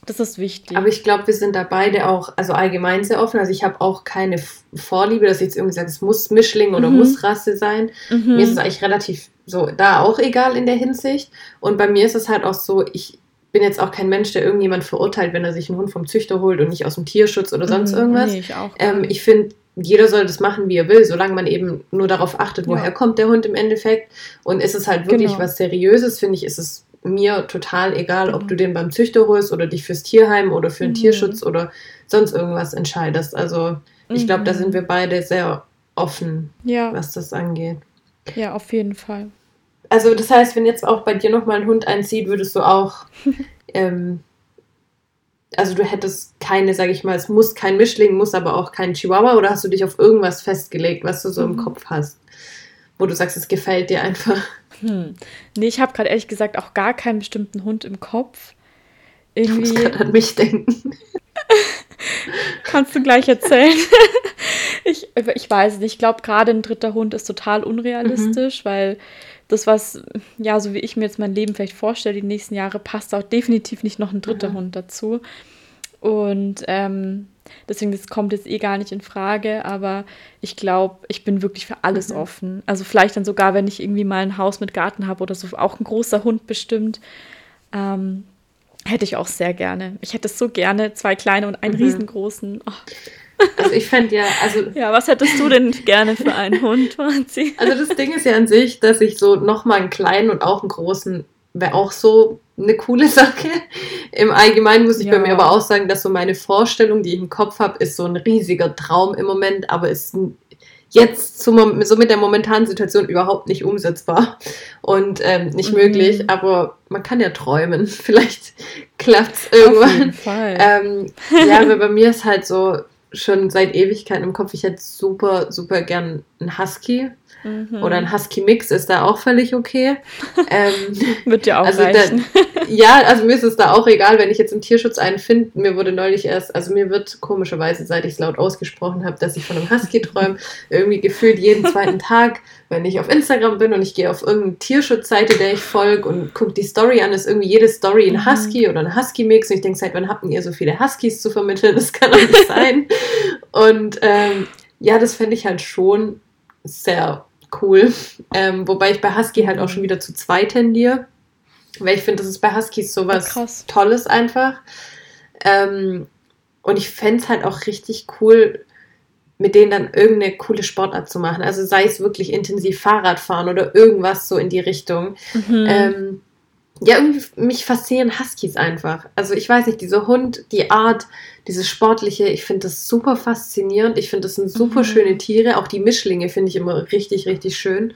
[0.07, 0.77] Das ist wichtig.
[0.77, 3.41] Aber ich glaube, wir sind da beide auch, also allgemein sehr offen.
[3.41, 4.37] Also ich habe auch keine
[4.75, 6.99] Vorliebe, dass ich jetzt irgendwie sage, es muss Mischling oder mhm.
[6.99, 7.91] muss Rasse sein.
[8.11, 8.37] Mhm.
[8.37, 11.31] Mir ist es eigentlich relativ so da auch egal in der Hinsicht.
[11.61, 13.19] Und bei mir ist es halt auch so, ich
[13.53, 16.41] bin jetzt auch kein Mensch, der irgendjemand verurteilt, wenn er sich einen Hund vom Züchter
[16.41, 17.99] holt und nicht aus dem Tierschutz oder sonst mhm.
[17.99, 18.33] irgendwas.
[18.33, 18.71] Nee, ich auch.
[18.79, 22.41] Ähm, ich finde, jeder soll das machen, wie er will, solange man eben nur darauf
[22.41, 22.91] achtet, woher ja.
[22.91, 24.13] kommt der Hund im Endeffekt.
[24.45, 25.43] Und ist es halt wirklich genau.
[25.43, 28.59] was Seriöses, finde ich, ist es mir total egal, ob du mhm.
[28.59, 30.95] den beim Züchter holst oder dich fürs Tierheim oder für den mhm.
[30.95, 31.71] Tierschutz oder
[32.07, 33.37] sonst irgendwas entscheidest.
[33.37, 33.77] Also
[34.09, 36.93] ich glaube, da sind wir beide sehr offen, ja.
[36.93, 37.79] was das angeht.
[38.35, 39.31] Ja, auf jeden Fall.
[39.89, 43.07] Also das heißt, wenn jetzt auch bei dir nochmal ein Hund einzieht, würdest du auch,
[43.75, 44.21] ähm,
[45.57, 48.95] also du hättest keine, sage ich mal, es muss kein Mischling, muss aber auch kein
[48.95, 51.53] Chihuahua oder hast du dich auf irgendwas festgelegt, was du so mhm.
[51.53, 52.19] im Kopf hast,
[52.99, 54.39] wo du sagst, es gefällt dir einfach?
[54.81, 55.15] Hm.
[55.57, 58.55] Nee, ich habe gerade ehrlich gesagt auch gar keinen bestimmten Hund im Kopf.
[59.35, 59.75] Irgendwie...
[59.75, 60.93] Gerade an mich denken.
[62.65, 63.77] Kannst du gleich erzählen.
[64.85, 65.93] ich, ich weiß nicht.
[65.95, 68.69] Ich glaube, gerade ein dritter Hund ist total unrealistisch, mhm.
[68.69, 68.99] weil
[69.49, 70.03] das, was,
[70.39, 73.23] ja, so wie ich mir jetzt mein Leben vielleicht vorstelle, die nächsten Jahre, passt auch
[73.23, 74.55] definitiv nicht noch ein dritter mhm.
[74.55, 75.21] Hund dazu.
[76.01, 77.29] Und ähm,
[77.69, 80.05] Deswegen, das kommt jetzt eh gar nicht in Frage, aber
[80.41, 82.17] ich glaube, ich bin wirklich für alles mhm.
[82.17, 82.63] offen.
[82.67, 85.57] Also vielleicht dann sogar, wenn ich irgendwie mal ein Haus mit Garten habe oder so,
[85.57, 87.01] auch ein großer Hund bestimmt.
[87.73, 88.25] Ähm,
[88.85, 89.97] hätte ich auch sehr gerne.
[90.01, 91.83] Ich hätte es so gerne, zwei kleine und einen mhm.
[91.83, 92.61] riesengroßen.
[92.67, 92.73] Oh.
[93.57, 94.71] Also ich fände ja, also.
[94.75, 97.55] Ja, was hättest du denn gerne für einen Hund, Franzi?
[97.57, 100.63] Also das Ding ist ja an sich, dass ich so nochmal einen kleinen und auch
[100.63, 103.49] einen großen wäre auch so eine coole Sache.
[104.13, 105.13] Im Allgemeinen muss ich ja.
[105.13, 107.97] bei mir aber auch sagen, dass so meine Vorstellung, die ich im Kopf habe, ist
[107.97, 110.17] so ein riesiger Traum im Moment, aber ist
[110.91, 114.39] jetzt zum, so mit der momentanen Situation überhaupt nicht umsetzbar
[114.81, 115.79] und ähm, nicht mhm.
[115.79, 116.31] möglich.
[116.31, 117.87] Aber man kann ja träumen.
[117.89, 118.55] Vielleicht
[118.99, 119.89] klappt es irgendwann.
[119.89, 120.59] Auf jeden Fall.
[120.61, 121.07] Ähm,
[121.49, 122.79] ja, aber bei mir ist halt so
[123.13, 127.11] schon seit Ewigkeiten im Kopf, ich hätte super, super gern einen Husky.
[127.45, 127.83] Mhm.
[127.83, 129.97] Oder ein Husky-Mix ist da auch völlig okay.
[130.51, 130.73] Ähm,
[131.25, 132.25] Wird ja auch also reichen.
[132.35, 135.19] Da, ja, also mir ist es da auch egal, wenn ich jetzt im Tierschutz einen
[135.19, 135.51] finde.
[135.55, 139.37] Mir wurde neulich erst, also mir wird komischerweise, seit ich es laut ausgesprochen habe, dass
[139.37, 140.37] ich von einem Husky träume,
[140.71, 144.59] irgendwie gefühlt jeden zweiten Tag, wenn ich auf Instagram bin und ich gehe auf irgendeine
[144.59, 148.27] Tierschutzseite, der ich folge und gucke die Story an, ist irgendwie jede Story ein mhm.
[148.27, 149.51] Husky oder ein Husky-Mix.
[149.51, 151.75] Und ich denke, seit wann habt ihr so viele Huskies zu vermitteln?
[151.75, 152.87] Das kann doch nicht sein.
[153.53, 154.47] Und ähm,
[154.81, 156.21] ja, das fände ich halt schon
[156.65, 157.25] sehr
[157.63, 157.93] cool.
[158.35, 161.07] Ähm, wobei ich bei Husky halt auch schon wieder zu zweit tendiere.
[161.79, 164.61] Weil ich finde, das ist bei Huskies sowas ja, Tolles einfach.
[165.45, 166.07] Ähm,
[166.63, 168.65] und ich fände es halt auch richtig cool,
[169.39, 171.43] mit denen dann irgendeine coole Sportart zu machen.
[171.43, 175.17] Also sei es wirklich intensiv Fahrradfahren oder irgendwas so in die Richtung.
[175.35, 175.67] Mhm.
[175.69, 176.21] Ähm,
[176.81, 179.07] ja, irgendwie mich faszinieren Huskies einfach.
[179.15, 181.07] Also ich weiß nicht, dieser Hund, die Art,
[181.47, 183.99] dieses Sportliche, ich finde das super faszinierend.
[183.99, 184.85] Ich finde, das sind super mhm.
[184.85, 185.59] schöne Tiere.
[185.59, 187.95] Auch die Mischlinge finde ich immer richtig, richtig schön.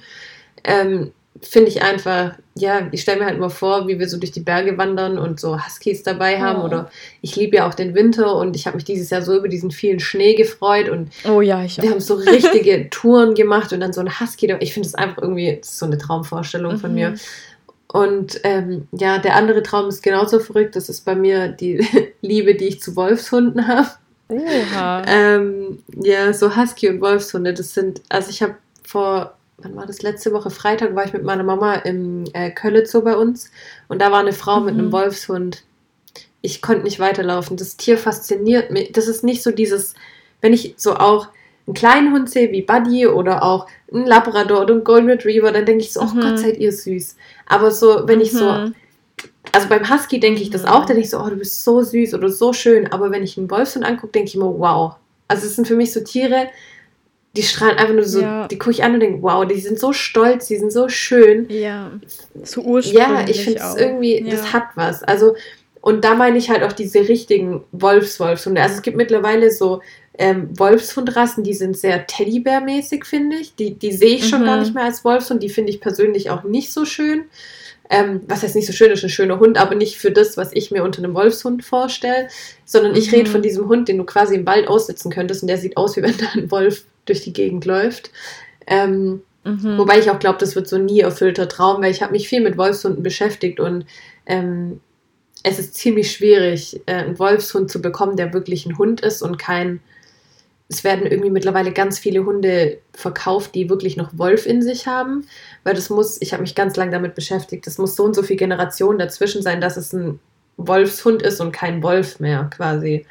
[0.64, 4.32] Ähm, finde ich einfach, ja, ich stelle mir halt immer vor, wie wir so durch
[4.32, 6.62] die Berge wandern und so Huskies dabei haben.
[6.62, 6.64] Oh.
[6.64, 6.90] Oder
[7.22, 9.70] ich liebe ja auch den Winter und ich habe mich dieses Jahr so über diesen
[9.70, 10.88] vielen Schnee gefreut.
[10.88, 11.84] Und oh ja, ich auch.
[11.84, 14.54] wir haben so richtige Touren gemacht und dann so ein Husky.
[14.60, 16.78] Ich finde das einfach irgendwie, so eine Traumvorstellung mhm.
[16.80, 17.14] von mir.
[17.90, 20.76] Und ähm, ja, der andere Traum ist genauso verrückt.
[20.76, 21.86] Das ist bei mir die
[22.20, 23.88] Liebe, die ich zu Wolfshunden habe.
[24.28, 25.04] Oha.
[25.06, 30.02] Ähm, ja, so Husky und Wolfshunde, das sind, also ich habe vor, wann war das,
[30.02, 33.50] letzte Woche Freitag war ich mit meiner Mama im äh, Köllitz bei uns
[33.88, 34.66] und da war eine Frau mhm.
[34.66, 34.92] mit einem mhm.
[34.92, 35.64] Wolfshund.
[36.42, 37.56] Ich konnte nicht weiterlaufen.
[37.56, 38.92] Das Tier fasziniert mich.
[38.92, 39.94] Das ist nicht so dieses,
[40.40, 41.28] wenn ich so auch
[41.68, 45.66] einen kleinen Hund sehe wie Buddy oder auch einen Labrador oder einen Golden Retriever, dann
[45.66, 46.20] denke ich so, oh mhm.
[46.20, 47.16] Gott, seid ihr süß.
[47.46, 48.74] Aber so, wenn ich so, mhm.
[49.52, 51.82] also beim Husky denke ich das auch, dann denke ich so, oh, du bist so
[51.82, 52.90] süß oder so schön.
[52.90, 54.94] Aber wenn ich einen Wolfshund angucke, denke ich immer, wow.
[55.28, 56.48] Also es sind für mich so Tiere,
[57.36, 58.48] die strahlen einfach nur so, ja.
[58.48, 61.46] die gucke ich an und denke, wow, die sind so stolz, die sind so schön.
[61.50, 61.92] Ja,
[62.42, 63.08] so ursprünglich.
[63.08, 64.30] Ja, ich finde es irgendwie, ja.
[64.30, 65.02] das hat was.
[65.02, 65.36] Also,
[65.80, 68.60] und da meine ich halt auch diese richtigen Wolfswolfshunde.
[68.60, 69.80] Also es gibt mittlerweile so
[70.18, 73.54] ähm, Wolfshundrassen, die sind sehr Teddybär-mäßig, finde ich.
[73.54, 74.46] Die, die sehe ich schon mhm.
[74.46, 75.42] gar nicht mehr als Wolfshund.
[75.42, 77.24] Die finde ich persönlich auch nicht so schön.
[77.90, 80.52] Ähm, was heißt nicht so schön, ist ein schöner Hund, aber nicht für das, was
[80.52, 82.28] ich mir unter einem Wolfshund vorstelle,
[82.66, 83.32] sondern ich rede mhm.
[83.32, 86.02] von diesem Hund, den du quasi im Wald aussitzen könntest und der sieht aus, wie
[86.02, 88.10] wenn da ein Wolf durch die Gegend läuft.
[88.66, 89.78] Ähm, mhm.
[89.78, 92.28] Wobei ich auch glaube, das wird so ein nie erfüllter Traum, weil ich habe mich
[92.28, 93.86] viel mit Wolfshunden beschäftigt und
[94.26, 94.80] ähm,
[95.42, 99.38] es ist ziemlich schwierig, äh, einen Wolfshund zu bekommen, der wirklich ein Hund ist und
[99.38, 99.80] kein.
[100.70, 105.26] Es werden irgendwie mittlerweile ganz viele Hunde verkauft, die wirklich noch Wolf in sich haben,
[105.64, 108.22] weil das muss, ich habe mich ganz lange damit beschäftigt, das muss so und so
[108.22, 110.20] viele Generationen dazwischen sein, dass es ein
[110.58, 113.06] Wolfshund ist und kein Wolf mehr quasi.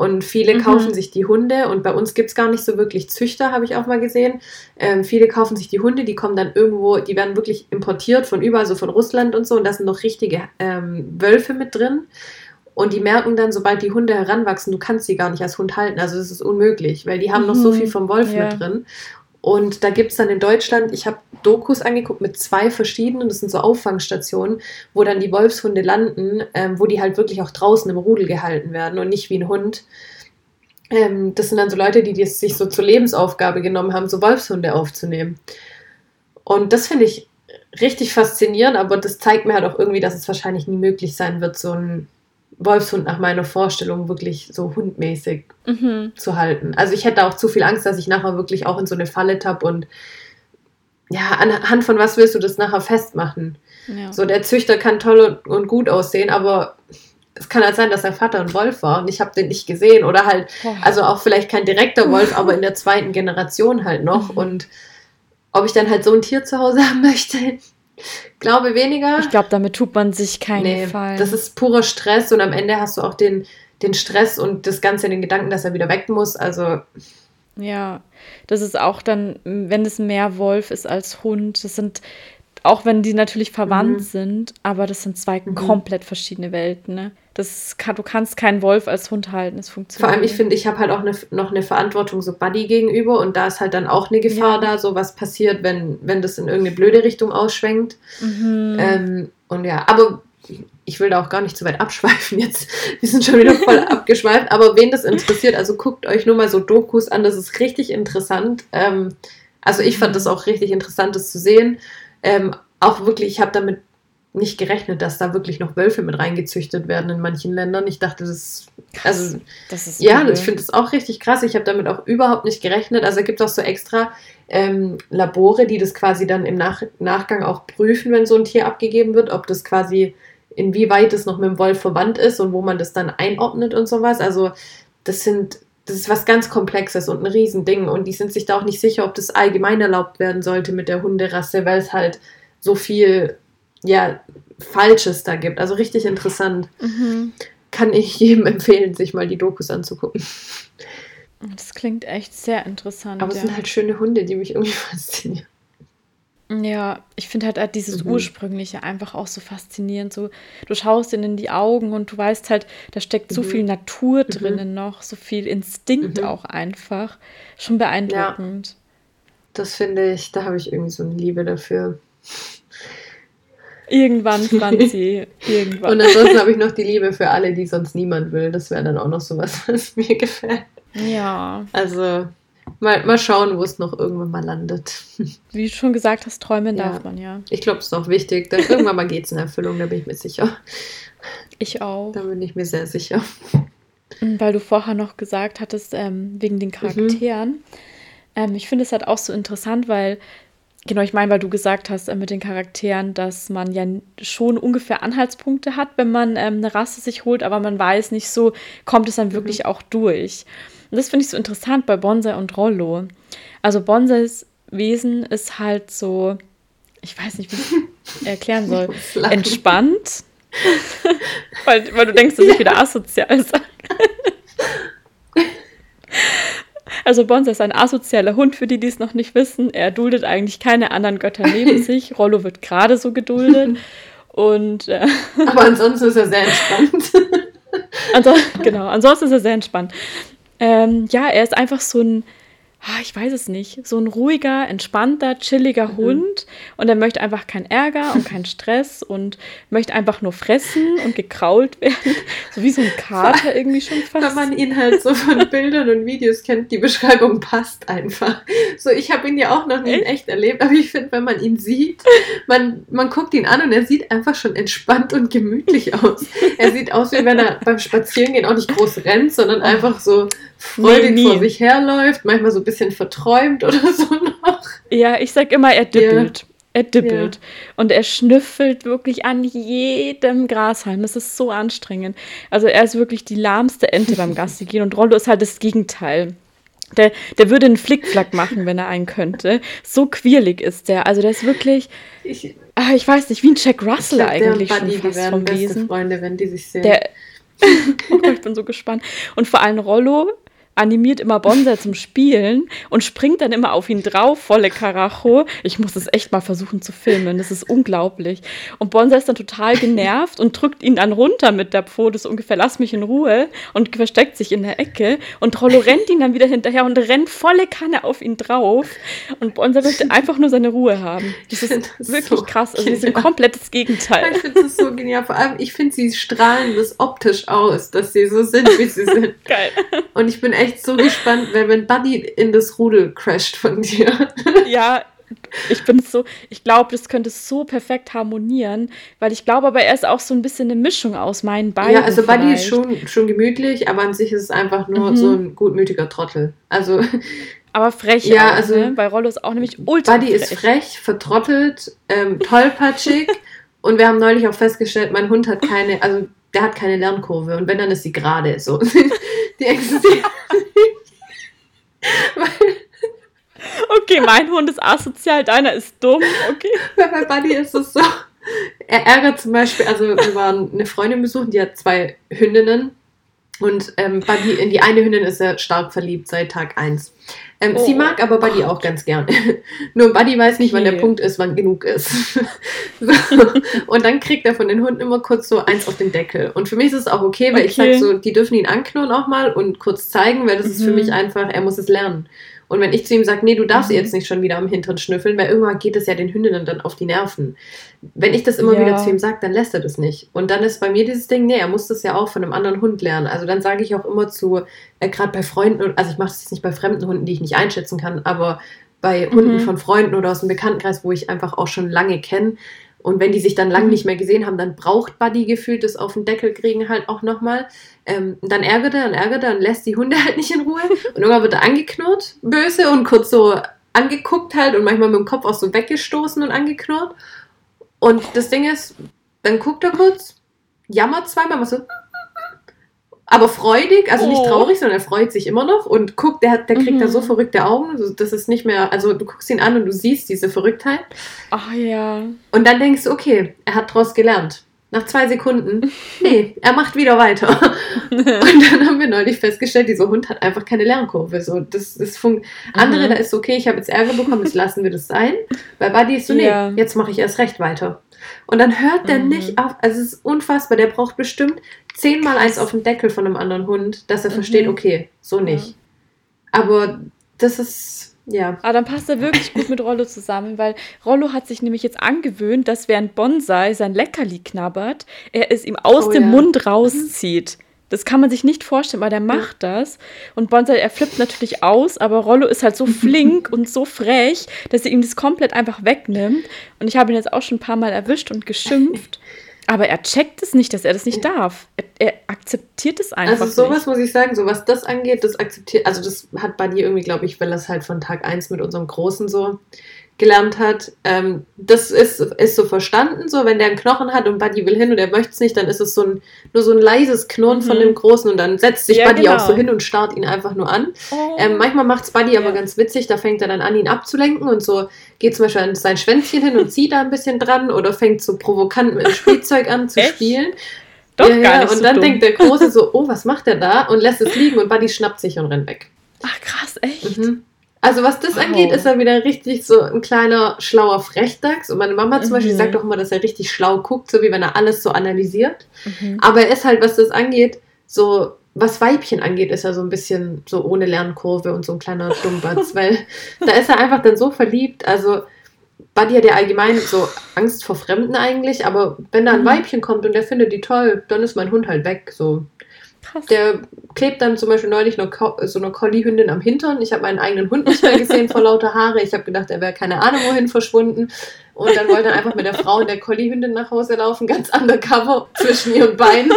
[0.00, 0.62] Und viele mhm.
[0.62, 3.66] kaufen sich die Hunde und bei uns gibt es gar nicht so wirklich Züchter, habe
[3.66, 4.40] ich auch mal gesehen.
[4.78, 8.40] Ähm, viele kaufen sich die Hunde, die kommen dann irgendwo, die werden wirklich importiert von
[8.40, 12.06] überall, so von Russland und so und da sind noch richtige ähm, Wölfe mit drin.
[12.72, 15.76] Und die merken dann, sobald die Hunde heranwachsen, du kannst sie gar nicht als Hund
[15.76, 16.00] halten.
[16.00, 17.48] Also das ist unmöglich, weil die haben mhm.
[17.48, 17.74] noch so mhm.
[17.74, 18.44] viel vom Wolf ja.
[18.44, 18.86] mit drin.
[19.42, 23.40] Und da gibt es dann in Deutschland, ich habe Dokus angeguckt mit zwei verschiedenen, das
[23.40, 24.60] sind so Auffangstationen,
[24.92, 28.72] wo dann die Wolfshunde landen, ähm, wo die halt wirklich auch draußen im Rudel gehalten
[28.72, 29.84] werden und nicht wie ein Hund.
[30.90, 34.20] Ähm, das sind dann so Leute, die es sich so zur Lebensaufgabe genommen haben, so
[34.20, 35.38] Wolfshunde aufzunehmen.
[36.44, 37.28] Und das finde ich
[37.80, 41.40] richtig faszinierend, aber das zeigt mir halt auch irgendwie, dass es wahrscheinlich nie möglich sein
[41.40, 42.08] wird, so ein
[42.60, 46.12] Wolfshund nach meiner Vorstellung wirklich so hundmäßig mhm.
[46.14, 46.74] zu halten.
[46.76, 49.06] Also ich hätte auch zu viel Angst, dass ich nachher wirklich auch in so eine
[49.06, 49.86] Falle tapp und
[51.08, 53.58] ja, anhand von was willst du das nachher festmachen?
[53.88, 54.12] Ja.
[54.12, 56.76] So, der Züchter kann toll und, gut aussehen, aber
[57.34, 59.66] es kann halt sein, dass der Vater ein Wolf war und ich habe den nicht
[59.66, 60.48] gesehen oder halt,
[60.82, 64.36] also auch vielleicht kein direkter Wolf, aber in der zweiten Generation halt noch mhm.
[64.36, 64.68] und
[65.52, 67.38] ob ich dann halt so ein Tier zu Hause haben möchte,
[68.38, 69.18] Glaube weniger.
[69.20, 71.18] Ich glaube, damit tut man sich keinen nee, Gefallen.
[71.18, 73.46] Das ist purer Stress und am Ende hast du auch den,
[73.82, 76.36] den Stress und das Ganze in den Gedanken, dass er wieder weg muss.
[76.36, 76.80] Also.
[77.56, 78.02] Ja,
[78.46, 82.00] das ist auch dann, wenn es mehr Wolf ist als Hund, das sind,
[82.62, 84.04] auch wenn die natürlich verwandt mhm.
[84.04, 85.54] sind, aber das sind zwei mhm.
[85.54, 86.94] komplett verschiedene Welten.
[86.94, 87.12] Ne?
[87.34, 90.08] Das kann, du kannst keinen Wolf als Hund halten, es funktioniert.
[90.08, 93.20] Vor allem, ich finde, ich habe halt auch ne, noch eine Verantwortung so Buddy gegenüber
[93.20, 94.72] und da ist halt dann auch eine Gefahr ja.
[94.72, 97.98] da, so was passiert, wenn, wenn das in irgendeine blöde Richtung ausschwenkt.
[98.20, 98.76] Mhm.
[98.80, 100.22] Ähm, und ja, aber
[100.84, 102.68] ich will da auch gar nicht zu weit abschweifen jetzt.
[103.00, 106.48] Wir sind schon wieder voll abgeschweift, aber wen das interessiert, also guckt euch nur mal
[106.48, 108.64] so Dokus an, das ist richtig interessant.
[108.72, 109.14] Ähm,
[109.60, 111.78] also ich fand das auch richtig interessant, das zu sehen.
[112.22, 113.80] Ähm, auch wirklich, ich habe damit
[114.32, 117.86] nicht gerechnet, dass da wirklich noch Wölfe mit reingezüchtet werden in manchen Ländern.
[117.88, 118.66] Ich dachte, das,
[119.02, 119.38] also,
[119.68, 121.42] das ist ja, ich finde das auch richtig krass.
[121.42, 123.02] Ich habe damit auch überhaupt nicht gerechnet.
[123.02, 124.12] Also es gibt auch so extra
[124.48, 128.66] ähm, Labore, die das quasi dann im Nach Nachgang auch prüfen, wenn so ein Tier
[128.66, 130.14] abgegeben wird, ob das quasi
[130.54, 133.88] inwieweit es noch mit dem Wolf verwandt ist und wo man das dann einordnet und
[133.88, 134.20] sowas.
[134.20, 134.52] Also
[135.02, 138.58] das sind das ist was ganz Komplexes und ein Riesending und die sind sich da
[138.58, 142.20] auch nicht sicher, ob das allgemein erlaubt werden sollte mit der Hunderasse, weil es halt
[142.60, 143.36] so viel
[143.82, 144.20] ja,
[144.58, 145.58] Falsches da gibt.
[145.58, 146.68] Also richtig interessant.
[146.80, 147.32] Mhm.
[147.70, 150.22] Kann ich jedem empfehlen, sich mal die Dokus anzugucken.
[151.56, 153.22] Das klingt echt sehr interessant.
[153.22, 153.46] Aber es ja.
[153.46, 155.46] sind halt schöne Hunde, die mich irgendwie faszinieren.
[156.50, 158.10] Ja, ich finde halt, halt dieses mhm.
[158.10, 160.12] Ursprüngliche einfach auch so faszinierend.
[160.12, 160.30] So,
[160.66, 163.46] du schaust ihnen in die Augen und du weißt halt, da steckt so mhm.
[163.46, 164.30] viel Natur mhm.
[164.32, 166.24] drinnen noch, so viel Instinkt mhm.
[166.24, 167.18] auch einfach.
[167.56, 168.68] Schon beeindruckend.
[168.68, 168.74] Ja,
[169.52, 172.00] das finde ich, da habe ich irgendwie so eine Liebe dafür.
[173.90, 175.26] Irgendwann, Franzi.
[175.46, 175.92] Irgendwann.
[175.92, 178.50] Und ansonsten habe ich noch die Liebe für alle, die sonst niemand will.
[178.52, 180.62] Das wäre dann auch noch so was, was mir gefällt.
[180.94, 181.66] Ja.
[181.72, 182.26] Also
[182.78, 185.02] mal, mal schauen, wo es noch irgendwann mal landet.
[185.52, 186.84] Wie du schon gesagt hast, träumen ja.
[186.84, 187.40] darf man, ja.
[187.50, 188.48] Ich glaube, es ist auch wichtig.
[188.50, 190.56] Denn irgendwann mal geht es in Erfüllung, da bin ich mir sicher.
[191.58, 192.12] Ich auch.
[192.12, 193.22] Da bin ich mir sehr sicher.
[194.20, 197.48] Weil du vorher noch gesagt hattest, ähm, wegen den Charakteren.
[197.48, 197.64] Mhm.
[198.36, 200.18] Ähm, ich finde es halt auch so interessant, weil
[200.86, 203.84] Genau, ich meine, weil du gesagt hast äh, mit den Charakteren, dass man ja
[204.20, 208.30] schon ungefähr Anhaltspunkte hat, wenn man ähm, eine Rasse sich holt, aber man weiß nicht
[208.30, 208.54] so,
[208.86, 209.32] kommt es dann mhm.
[209.32, 210.46] wirklich auch durch.
[210.90, 213.04] Und das finde ich so interessant bei Bonsai und Rollo.
[213.62, 216.38] Also Bonsais Wesen ist halt so,
[217.02, 218.88] ich weiß nicht, wie ich erklären soll,
[219.22, 220.24] entspannt.
[221.64, 223.64] weil, weil du denkst, dass ich wieder asozial sage.
[227.04, 229.72] Also Bonsa ist ein asozialer Hund, für die, die es noch nicht wissen.
[229.72, 232.18] Er duldet eigentlich keine anderen Götter neben sich.
[232.18, 233.78] Rollo wird gerade so geduldet.
[234.28, 235.06] Und, äh,
[235.46, 237.12] Aber ansonsten ist er sehr entspannt.
[238.14, 239.92] Anso genau, ansonsten ist er sehr entspannt.
[240.58, 242.24] Ähm, ja, er ist einfach so ein,
[243.02, 245.96] ich weiß es nicht, so ein ruhiger, entspannter, chilliger mhm.
[245.96, 249.38] Hund und er möchte einfach keinen Ärger und keinen Stress und
[249.68, 252.16] möchte einfach nur fressen und gekrault werden,
[252.54, 254.24] so wie so ein Kater irgendwie schon fast.
[254.24, 258.42] Wenn man ihn halt so von Bildern und Videos kennt, die Beschreibung passt einfach.
[258.78, 261.24] So, ich habe ihn ja auch noch nie in echt erlebt, aber ich finde, wenn
[261.24, 262.02] man ihn sieht,
[262.46, 266.24] man, man guckt ihn an und er sieht einfach schon entspannt und gemütlich aus.
[266.56, 270.28] Er sieht aus, wie wenn er beim Spazierengehen auch nicht groß rennt, sondern einfach so
[270.60, 274.62] freudig nee, vor sich herläuft, manchmal so ein bisschen verträumt oder so noch.
[274.90, 276.40] Ja, ich sag immer, er dippelt.
[276.40, 276.44] Ja.
[276.72, 277.36] Er dippelt.
[277.36, 277.40] Ja.
[277.76, 281.02] Und er schnüffelt wirklich an jedem Grashalm.
[281.02, 282.16] Das ist so anstrengend.
[282.48, 285.58] Also er ist wirklich die lahmste Ente beim Gassi gehen und Rollo ist halt das
[285.58, 286.34] Gegenteil.
[286.96, 289.60] Der, der würde einen Flickflack machen, wenn er einen könnte.
[289.82, 291.06] So quirlig ist der.
[291.06, 291.88] Also der ist wirklich,
[292.22, 295.48] ich, ach, ich weiß nicht, wie ein Jack Russell glaub, eigentlich der schon fast vom
[295.48, 295.86] Wesen.
[295.86, 296.82] Freunde, wenn die sich sehen.
[296.82, 297.08] Der,
[298.10, 299.02] oh ich bin so gespannt.
[299.36, 300.30] Und vor allem Rollo
[300.80, 305.44] animiert immer Bonsai zum Spielen und springt dann immer auf ihn drauf, volle Karacho.
[305.62, 308.40] Ich muss es echt mal versuchen zu filmen, das ist unglaublich.
[308.78, 312.30] Und Bonsai ist dann total genervt und drückt ihn dann runter mit der Pfote, so
[312.30, 315.18] ungefähr, lass mich in Ruhe und versteckt sich in der Ecke.
[315.38, 318.86] Und Rollo rennt ihn dann wieder hinterher und rennt volle Kanne auf ihn drauf.
[319.40, 321.34] Und Bonsai möchte einfach nur seine Ruhe haben.
[321.50, 322.74] Das ist das wirklich so krass.
[322.74, 324.32] Also, die sind komplettes Gegenteil.
[324.32, 325.24] Ich finde das so genial.
[325.24, 329.04] Vor allem, ich finde, sie strahlen das optisch aus, dass sie so sind, wie sie
[329.04, 329.44] sind.
[329.44, 329.70] Geil.
[330.14, 334.28] Und ich bin echt so gespannt, wenn, wenn Buddy in das Rudel crasht von dir.
[334.66, 335.04] Ja,
[335.68, 339.94] ich bin so, ich glaube, das könnte so perfekt harmonieren, weil ich glaube, aber er
[339.94, 341.92] ist auch so ein bisschen eine Mischung aus meinen beiden.
[341.92, 345.16] Ja, also Buddy ist schon, schon gemütlich, aber an sich ist es einfach nur mhm.
[345.16, 346.52] so ein gutmütiger Trottel.
[346.68, 347.00] Also.
[347.72, 348.92] Aber frech, ja, auch, also, ne?
[348.96, 350.40] weil Rollo ist auch nämlich ultra Buddy frech.
[350.40, 353.28] ist frech, vertrottelt, ähm, tollpatschig
[353.80, 357.56] und wir haben neulich auch festgestellt, mein Hund hat keine, also der hat keine Lernkurve
[357.56, 358.78] und wenn, dann ist sie gerade so.
[359.60, 360.24] Die existiert
[363.90, 366.72] okay, mein Hund ist asozial, deiner ist dumm, okay.
[366.96, 368.00] Bei Buddy ist es so,
[368.86, 372.96] er ärgert zum Beispiel, also wir waren eine Freundin besuchen, die hat zwei Hündinnen
[373.60, 377.12] und ähm, Buddy, in die eine Hündin ist er stark verliebt seit Tag 1.
[377.62, 379.26] Ähm, oh, sie mag aber Buddy auch ganz gern.
[379.94, 382.10] Nur Buddy weiß nicht, wann der Punkt ist, wann genug ist.
[383.00, 383.12] so.
[383.86, 386.52] Und dann kriegt er von den Hunden immer kurz so eins auf den Deckel.
[386.54, 387.66] Und für mich ist es auch okay, weil okay.
[387.66, 390.72] ich sage so, die dürfen ihn anknurren auch mal und kurz zeigen, weil das mhm.
[390.72, 390.96] ist für mhm.
[390.96, 392.28] mich einfach, er muss es lernen.
[392.70, 393.96] Und wenn ich zu ihm sage, nee, du darfst mhm.
[393.96, 396.80] jetzt nicht schon wieder am Hintern schnüffeln, weil irgendwann geht es ja den Hündinnen dann
[396.80, 397.56] auf die Nerven.
[398.14, 398.86] Wenn ich das immer ja.
[398.86, 400.30] wieder zu ihm sage, dann lässt er das nicht.
[400.32, 402.52] Und dann ist bei mir dieses Ding, nee, er muss das ja auch von einem
[402.52, 403.26] anderen Hund lernen.
[403.26, 404.60] Also dann sage ich auch immer zu,
[405.00, 407.40] äh, gerade bei Freunden, also ich mache das jetzt nicht bei fremden Hunden, die ich
[407.40, 408.60] nicht einschätzen kann, aber
[409.00, 409.60] bei Hunden mhm.
[409.60, 412.52] von Freunden oder aus dem Bekanntenkreis, wo ich einfach auch schon lange kenne,
[413.02, 413.90] und wenn die sich dann lang mhm.
[413.90, 417.22] nicht mehr gesehen haben, dann braucht Buddy gefühlt das auf den Deckel kriegen halt auch
[417.22, 417.68] nochmal.
[418.06, 420.80] Ähm, dann ärgert er und ärgert er und lässt die Hunde halt nicht in Ruhe.
[421.14, 423.60] Und irgendwann wird er angeknurrt, böse und kurz so
[423.92, 427.14] angeguckt halt und manchmal mit dem Kopf auch so weggestoßen und angeknurrt.
[427.98, 428.94] Und das Ding ist,
[429.42, 430.36] dann guckt er kurz,
[430.88, 431.78] jammert zweimal, macht so
[433.32, 434.48] aber freudig, also nicht oh.
[434.48, 436.98] traurig, sondern er freut sich immer noch und guckt, der, der kriegt mhm.
[436.98, 439.92] da so verrückte Augen, das ist nicht mehr, also du guckst ihn an und du
[439.92, 441.00] siehst diese Verrücktheit.
[441.50, 442.24] Ach ja.
[442.50, 444.64] Und dann denkst du, okay, er hat daraus gelernt.
[444.90, 447.50] Nach zwei Sekunden, nee, er macht wieder weiter.
[448.10, 451.40] und dann haben wir neulich festgestellt, dieser Hund hat einfach keine Lernkurve.
[451.40, 453.10] So, das ist fun Andere, mhm.
[453.10, 455.34] da ist okay, ich habe jetzt Ärger bekommen, jetzt lassen wir das sein.
[455.78, 456.70] Bei Buddy ist so, nee, ja.
[456.70, 458.02] jetzt mache ich erst recht weiter.
[458.46, 459.28] Und dann hört der mhm.
[459.28, 459.76] nicht auf.
[459.80, 460.76] Also es ist unfassbar.
[460.76, 461.60] Der braucht bestimmt
[461.94, 464.34] zehnmal eins auf den Deckel von einem anderen Hund, dass er mhm.
[464.34, 465.68] versteht, okay, so nicht.
[465.68, 465.74] Ja.
[466.52, 467.00] Aber
[467.38, 468.58] das ist, ja.
[468.62, 472.00] Aber dann passt er wirklich gut mit Rollo zusammen, weil Rollo hat sich nämlich jetzt
[472.02, 476.28] angewöhnt, dass während Bonsai sein Leckerli knabbert, er es ihm aus oh, dem ja.
[476.28, 477.58] Mund rauszieht.
[477.58, 477.69] Mhm.
[477.90, 479.98] Das kann man sich nicht vorstellen, weil der macht das.
[480.34, 484.46] Und Bonsai, er flippt natürlich aus, aber Rollo ist halt so flink und so frech,
[484.70, 486.44] dass er ihm das komplett einfach wegnimmt.
[486.78, 489.20] Und ich habe ihn jetzt auch schon ein paar Mal erwischt und geschimpft.
[489.66, 491.68] Aber er checkt es nicht, dass er das nicht darf.
[491.76, 493.42] Er, er akzeptiert es einfach.
[493.42, 493.86] Also sowas nicht.
[493.86, 497.04] muss ich sagen, so was das angeht, das akzeptiert, also das hat bei dir irgendwie,
[497.04, 499.60] glaube ich, weil das halt von Tag 1 mit unserem Großen so
[500.20, 500.92] gelernt hat.
[501.02, 504.76] Ähm, das ist, ist so verstanden, so wenn der einen Knochen hat und Buddy will
[504.76, 507.26] hin und er möchte es nicht, dann ist es so ein, nur so ein leises
[507.26, 507.62] Knurren mhm.
[507.62, 509.36] von dem Großen und dann setzt sich ja, Buddy genau.
[509.36, 510.88] auch so hin und starrt ihn einfach nur an.
[511.10, 511.36] Oh.
[511.38, 512.40] Ähm, manchmal macht es Buddy ja.
[512.40, 515.62] aber ganz witzig, da fängt er dann an, ihn abzulenken und so geht zum Beispiel
[515.62, 519.06] an sein Schwänzchen hin und zieht da ein bisschen dran oder fängt so provokant mit
[519.06, 520.52] dem Spielzeug an zu spielen.
[521.16, 522.04] Doch, ja, gar nicht und so dann dumm.
[522.04, 523.86] denkt der Große so, oh, was macht der da?
[523.86, 525.90] Und lässt es liegen und Buddy schnappt sich und rennt weg.
[526.22, 527.16] Ach krass, echt?
[527.16, 527.44] Mhm.
[527.82, 531.70] Also was das angeht, ist er wieder richtig so ein kleiner, schlauer Frechdachs.
[531.70, 532.34] Und meine Mama zum mhm.
[532.34, 534.90] Beispiel sagt auch immer, dass er richtig schlau guckt, so wie wenn er alles so
[534.90, 535.66] analysiert.
[535.84, 536.18] Mhm.
[536.20, 539.88] Aber er ist halt, was das angeht, so was Weibchen angeht, ist er so ein
[539.88, 542.98] bisschen so ohne Lernkurve und so ein kleiner Dummbatz, weil
[543.44, 544.86] da ist er einfach dann so verliebt.
[544.86, 545.22] Also
[545.94, 549.46] Buddy hat ja allgemein so Angst vor Fremden eigentlich, aber wenn da ein mhm.
[549.46, 552.12] Weibchen kommt und der findet die toll, dann ist mein Hund halt weg.
[552.12, 552.44] So.
[553.10, 553.26] Krass.
[553.26, 553.60] Der
[553.94, 555.10] klebt dann zum Beispiel neulich noch
[555.42, 556.80] so eine Collie-Hündin am Hintern.
[556.80, 559.02] Ich habe meinen eigenen Hund nicht mehr gesehen vor lauter Haare.
[559.02, 561.08] Ich habe gedacht, er wäre keine Ahnung wohin verschwunden.
[561.54, 564.48] Und dann wollte er einfach mit der Frau und der Collie-Hündin nach Hause laufen, ganz
[564.56, 566.32] undercover zwischen ihren Beinen,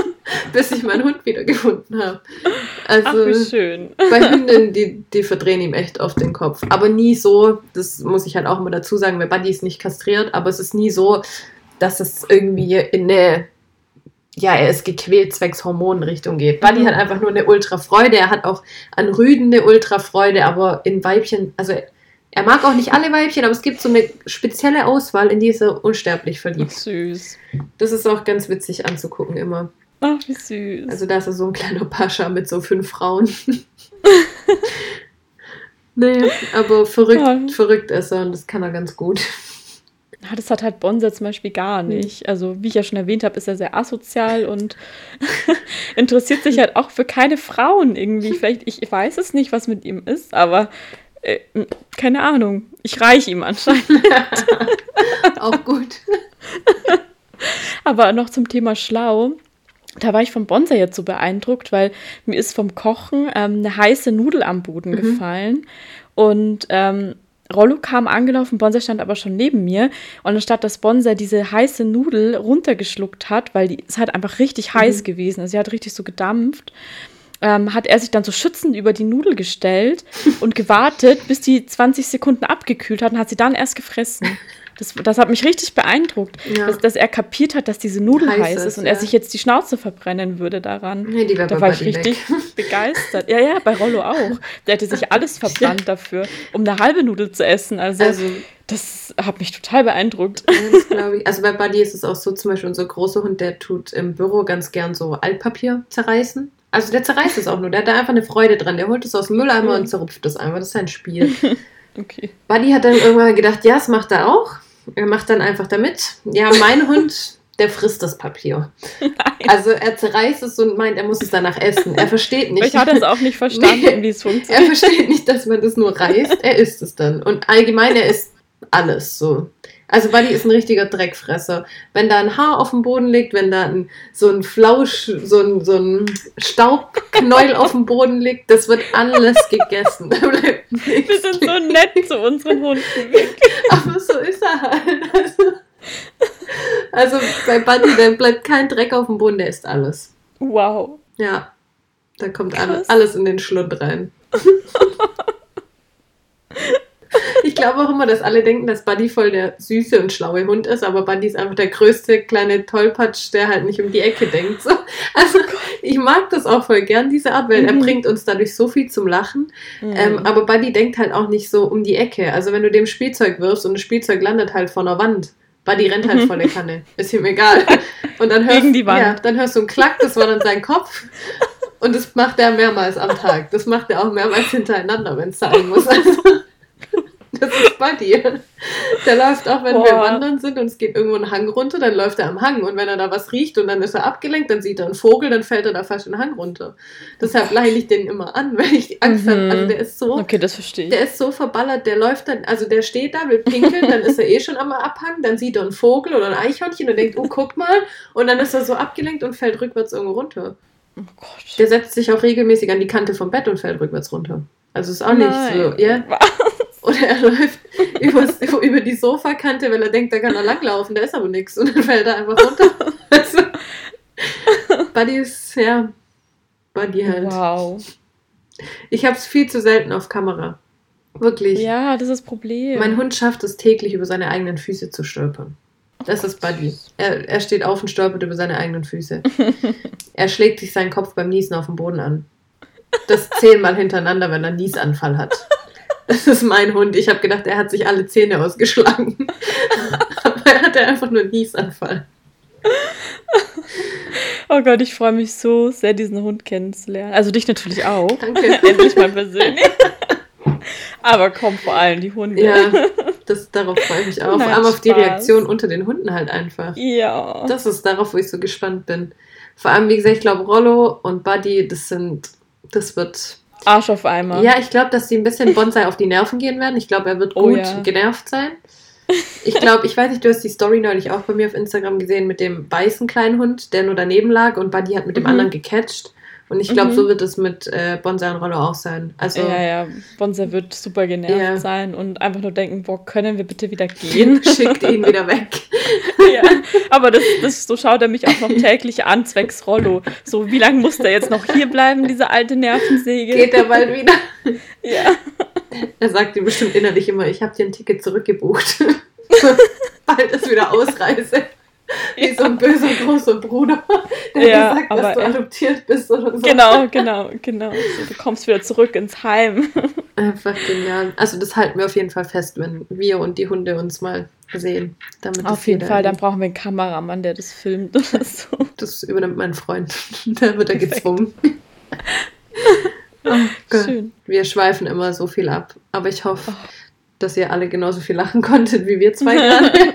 [0.51, 2.19] bis ich meinen Hund wieder gefunden habe.
[2.87, 6.61] Also Ach, bei Hündinnen, die, die verdrehen ihm echt oft den Kopf.
[6.69, 9.79] Aber nie so, das muss ich halt auch immer dazu sagen, weil Buddy ist nicht
[9.79, 11.21] kastriert, aber es ist nie so,
[11.79, 13.47] dass es irgendwie in eine
[14.35, 16.59] ja, er ist gequält zwecks Hormonenrichtung geht.
[16.59, 16.87] Buddy mhm.
[16.87, 18.17] hat einfach nur eine Ultrafreude.
[18.17, 18.63] Er hat auch
[18.95, 21.73] an Rüden eine Ultrafreude, aber in Weibchen, also
[22.35, 25.49] er mag auch nicht alle Weibchen, aber es gibt so eine spezielle Auswahl, in die
[25.49, 26.71] ist er unsterblich verliebt.
[26.73, 27.37] Ach, süß.
[27.77, 29.69] Das ist auch ganz witzig anzugucken immer.
[30.01, 30.89] Ach, wie süß.
[30.89, 33.29] Also da ist er so ein kleiner Pascha mit so fünf Frauen.
[35.95, 36.23] nee,
[36.55, 37.39] aber verrückt, ja.
[37.53, 39.21] verrückt ist er und das kann er ganz gut.
[40.35, 41.89] Das hat halt Bonser zum Beispiel gar hm.
[41.89, 42.27] nicht.
[42.27, 44.75] Also, wie ich ja schon erwähnt habe, ist er sehr asozial und
[45.95, 48.33] interessiert sich halt auch für keine Frauen irgendwie.
[48.39, 50.69] Vielleicht, ich weiß es nicht, was mit ihm ist, aber
[51.21, 51.39] äh,
[51.97, 52.63] keine Ahnung.
[52.83, 53.85] Ich reiche ihm anscheinend.
[55.39, 55.99] auch gut.
[57.83, 59.33] aber noch zum Thema schlau.
[59.99, 61.91] Da war ich vom Bonser jetzt so beeindruckt, weil
[62.25, 64.95] mir ist vom Kochen ähm, eine heiße Nudel am Boden mhm.
[64.95, 65.67] gefallen.
[66.15, 67.15] Und ähm,
[67.55, 69.89] Rollo kam angelaufen, Bonser stand aber schon neben mir.
[70.23, 74.73] Und anstatt dass Bonser diese heiße Nudel runtergeschluckt hat, weil die, es hat einfach richtig
[74.73, 74.79] mhm.
[74.79, 76.71] heiß gewesen, also sie hat richtig so gedampft,
[77.43, 80.03] ähm, hat er sich dann so schützend über die Nudel gestellt
[80.39, 84.37] und gewartet, bis die 20 Sekunden abgekühlt hat und hat sie dann erst gefressen.
[84.79, 86.65] Das, das hat mich richtig beeindruckt, ja.
[86.65, 88.93] dass, dass, er kapiert hat, dass diese Nudel heiß, heiß ist und ja.
[88.93, 91.03] er sich jetzt die Schnauze verbrennen würde daran.
[91.03, 92.37] Nee, die da war ich richtig weg.
[92.55, 93.29] begeistert.
[93.29, 94.39] Ja, ja, bei Rollo auch.
[94.65, 97.79] Der hätte sich alles verbrannt dafür, um eine halbe Nudel zu essen.
[97.79, 98.23] Also, also
[98.65, 100.43] das hat mich total beeindruckt.
[100.49, 101.27] ich.
[101.27, 104.15] Also bei Buddy ist es auch so, zum Beispiel unser großer Hund, der tut im
[104.15, 106.51] Büro ganz gern so Altpapier zerreißen.
[106.73, 108.77] Also der zerreißt es auch nur, der hat da einfach eine Freude dran.
[108.77, 110.57] Der holt es aus dem Mülleimer und zerrupft es einfach.
[110.57, 111.31] Das ist sein Spiel.
[111.99, 112.31] okay.
[112.47, 114.55] Buddy hat dann irgendwann gedacht, ja, das macht er auch.
[114.95, 116.15] Er macht dann einfach damit.
[116.25, 118.71] Ja, mein Hund, der frisst das Papier.
[118.99, 119.13] Nein.
[119.47, 121.93] Also er zerreißt es und meint, er muss es danach essen.
[121.93, 122.65] Er versteht nicht.
[122.65, 124.67] Ich hatte es auch nicht verstanden, nee, wie es funktioniert.
[124.71, 126.43] Er versteht nicht, dass man das nur reißt.
[126.43, 127.21] Er isst es dann.
[127.21, 128.31] Und allgemein, er isst
[128.71, 129.51] alles so.
[129.93, 131.67] Also Buddy ist ein richtiger Dreckfresser.
[131.93, 135.39] Wenn da ein Haar auf dem Boden liegt, wenn da ein, so ein Flausch, so
[135.39, 136.05] ein, so ein
[136.39, 140.09] Staubknäuel auf dem Boden liegt, das wird alles gegessen.
[140.71, 142.81] Wir sind so nett zu unseren Hunden.
[143.69, 144.87] Aber so ist er halt.
[145.13, 145.43] Also,
[146.91, 150.11] also bei Buddy, da bleibt kein Dreck auf dem Boden, der isst alles.
[150.39, 150.97] Wow.
[151.17, 151.51] Ja.
[152.17, 154.11] Da kommt alles, alles in den Schlund rein.
[157.45, 160.65] Ich glaube auch immer, dass alle denken, dass Buddy voll der süße und schlaue Hund
[160.65, 164.27] ist, aber Buddy ist einfach der größte kleine Tollpatsch, der halt nicht um die Ecke
[164.27, 164.61] denkt.
[164.61, 164.71] So.
[165.13, 165.39] Also
[165.81, 167.67] ich mag das auch voll gern, diese Art, weil mhm.
[167.67, 169.51] er bringt uns dadurch so viel zum Lachen.
[169.81, 169.93] Mhm.
[169.95, 172.31] Ähm, aber Buddy denkt halt auch nicht so um die Ecke.
[172.31, 175.33] Also wenn du dem Spielzeug wirfst und das Spielzeug landet halt vor einer Wand,
[175.65, 176.27] Buddy rennt halt mhm.
[176.27, 176.83] volle Kanne.
[176.97, 177.65] Ist ihm egal.
[178.19, 178.99] Und dann hörst, Gegen die Wand.
[178.99, 181.03] Ja, dann hörst du einen Klack, das war dann sein Kopf.
[181.79, 183.51] Und das macht er mehrmals am Tag.
[183.51, 185.85] Das macht er auch mehrmals hintereinander, wenn es sein muss.
[185.87, 186.11] Also,
[187.31, 188.41] das ist bei dir.
[189.05, 189.85] Der läuft auch, wenn Boah.
[189.85, 192.61] wir wandern sind und es geht irgendwo ein Hang runter, dann läuft er am Hang.
[192.61, 194.95] Und wenn er da was riecht und dann ist er abgelenkt, dann sieht er einen
[194.95, 196.75] Vogel, dann fällt er da fast den Hang runter.
[197.19, 199.31] Deshalb leine ich den immer an, weil ich Angst mhm.
[199.31, 199.51] habe.
[199.51, 200.13] Also der ist so.
[200.13, 200.91] Okay, das verstehe ich.
[200.91, 204.19] Der ist so verballert, der läuft dann, also der steht da, will pinkeln, dann ist
[204.19, 207.17] er eh schon am Abhang, dann sieht er einen Vogel oder ein Eichhörnchen und denkt,
[207.17, 207.81] oh, guck mal.
[208.13, 210.55] Und dann ist er so abgelenkt und fällt rückwärts irgendwo runter.
[210.95, 211.57] Oh Gott.
[211.57, 214.43] Der setzt sich auch regelmäßig an die Kante vom Bett und fällt rückwärts runter.
[214.73, 215.29] Also ist auch Nein.
[215.29, 216.03] nicht so, ja.
[216.83, 217.59] Oder er läuft
[218.01, 221.57] übers, über die Sofakante, weil er denkt, da kann er langlaufen, da ist aber nichts.
[221.57, 222.71] Und dann fällt er einfach runter.
[223.09, 223.39] Also,
[224.93, 225.89] Buddy ist, ja,
[226.73, 227.31] Buddy halt.
[227.31, 227.81] Wow.
[228.89, 230.59] Ich habe es viel zu selten auf Kamera.
[231.13, 231.59] Wirklich.
[231.59, 232.79] Ja, das ist das Problem.
[232.79, 235.55] Mein Hund schafft es täglich, über seine eigenen Füße zu stolpern.
[236.05, 236.73] Das ist Buddy.
[236.97, 239.23] Er, er steht auf und stolpert über seine eigenen Füße.
[240.13, 242.25] er schlägt sich seinen Kopf beim Niesen auf dem Boden an.
[243.07, 245.47] Das zehnmal hintereinander, wenn er einen Niesanfall hat.
[246.07, 246.95] Das ist mein Hund.
[246.95, 249.17] Ich habe gedacht, er hat sich alle Zähne ausgeschlagen.
[250.23, 252.05] Aber er hatte einfach nur einen Niesanfall.
[254.49, 257.13] Oh Gott, ich freue mich so sehr, diesen Hund kennenzulernen.
[257.13, 258.11] Also dich natürlich auch.
[258.19, 258.59] Danke.
[258.67, 259.63] Endlich mal persönlich.
[261.01, 262.43] Aber komm, vor allem die Hunde.
[262.43, 262.71] Ja,
[263.25, 264.39] das, darauf freue ich mich auch.
[264.39, 266.75] Vor allem auf die Reaktion unter den Hunden halt einfach.
[266.77, 267.45] Ja.
[267.47, 269.13] Das ist darauf, wo ich so gespannt bin.
[269.55, 272.29] Vor allem, wie gesagt, ich glaube, Rollo und Buddy, das sind,
[272.71, 273.37] das wird.
[273.65, 274.43] Arsch auf einmal.
[274.43, 276.77] Ja, ich glaube, dass sie ein bisschen Bonsai auf die Nerven gehen werden.
[276.77, 277.79] Ich glaube, er wird Oh gut ja.
[277.81, 278.51] genervt sein.
[279.43, 281.99] Ich glaube, ich weiß nicht, du hast die Story neulich auch bei mir auf Instagram
[281.99, 285.23] gesehen mit dem weißen kleinen Hund, der nur daneben lag und Buddy hat mit dem
[285.23, 285.29] Mhm.
[285.29, 286.13] anderen gecatcht.
[286.49, 286.95] Und ich glaube, Mhm.
[286.95, 289.13] so wird es mit äh, Bonsai und Rollo auch sein.
[289.17, 289.87] Also, Ja, ja,
[290.19, 291.57] Bonser wird super genervt Ja.
[291.57, 294.41] sein und einfach nur denken, boah, können wir bitte wieder gehen?
[294.43, 295.47] schickt ihn wieder weg.
[296.33, 296.41] ja.
[296.89, 300.01] Aber das, das, so schaut er mich auch noch täglich an, zwecks Rollo.
[300.25, 303.33] So, wie lange muss der jetzt noch hier bleiben, diese alte Nervensäge?
[303.35, 304.13] Geht er bald wieder?
[304.83, 305.15] Ja.
[305.99, 308.83] Er sagt dir bestimmt innerlich immer, ich habe dir ein Ticket zurückgebucht.
[310.05, 311.43] bald ist wieder Ausreise.
[312.15, 313.83] Wie so ein böser großer Bruder,
[314.35, 316.41] der Ja, sagt, aber dass du adoptiert bist oder so.
[316.41, 317.71] Genau, genau, genau.
[317.71, 319.69] So, du kommst wieder zurück ins Heim.
[320.15, 321.13] Einfach genial.
[321.17, 324.29] Also das halten wir auf jeden Fall fest, wenn wir und die Hunde uns mal
[324.53, 324.95] sehen.
[325.43, 328.47] Auf jeden Fall, dann brauchen wir einen Kameramann, der das filmt oder so.
[328.77, 329.93] Das übernimmt mein Freund.
[330.25, 330.95] da wird er Perfekt.
[330.95, 331.33] gezwungen.
[333.25, 333.31] oh.
[333.71, 334.11] Schön.
[334.25, 335.73] Wir schweifen immer so viel ab.
[335.91, 336.67] Aber ich hoffe, Oh.
[337.19, 339.92] dass ihr alle genauso viel lachen konntet wie wir zwei gerade.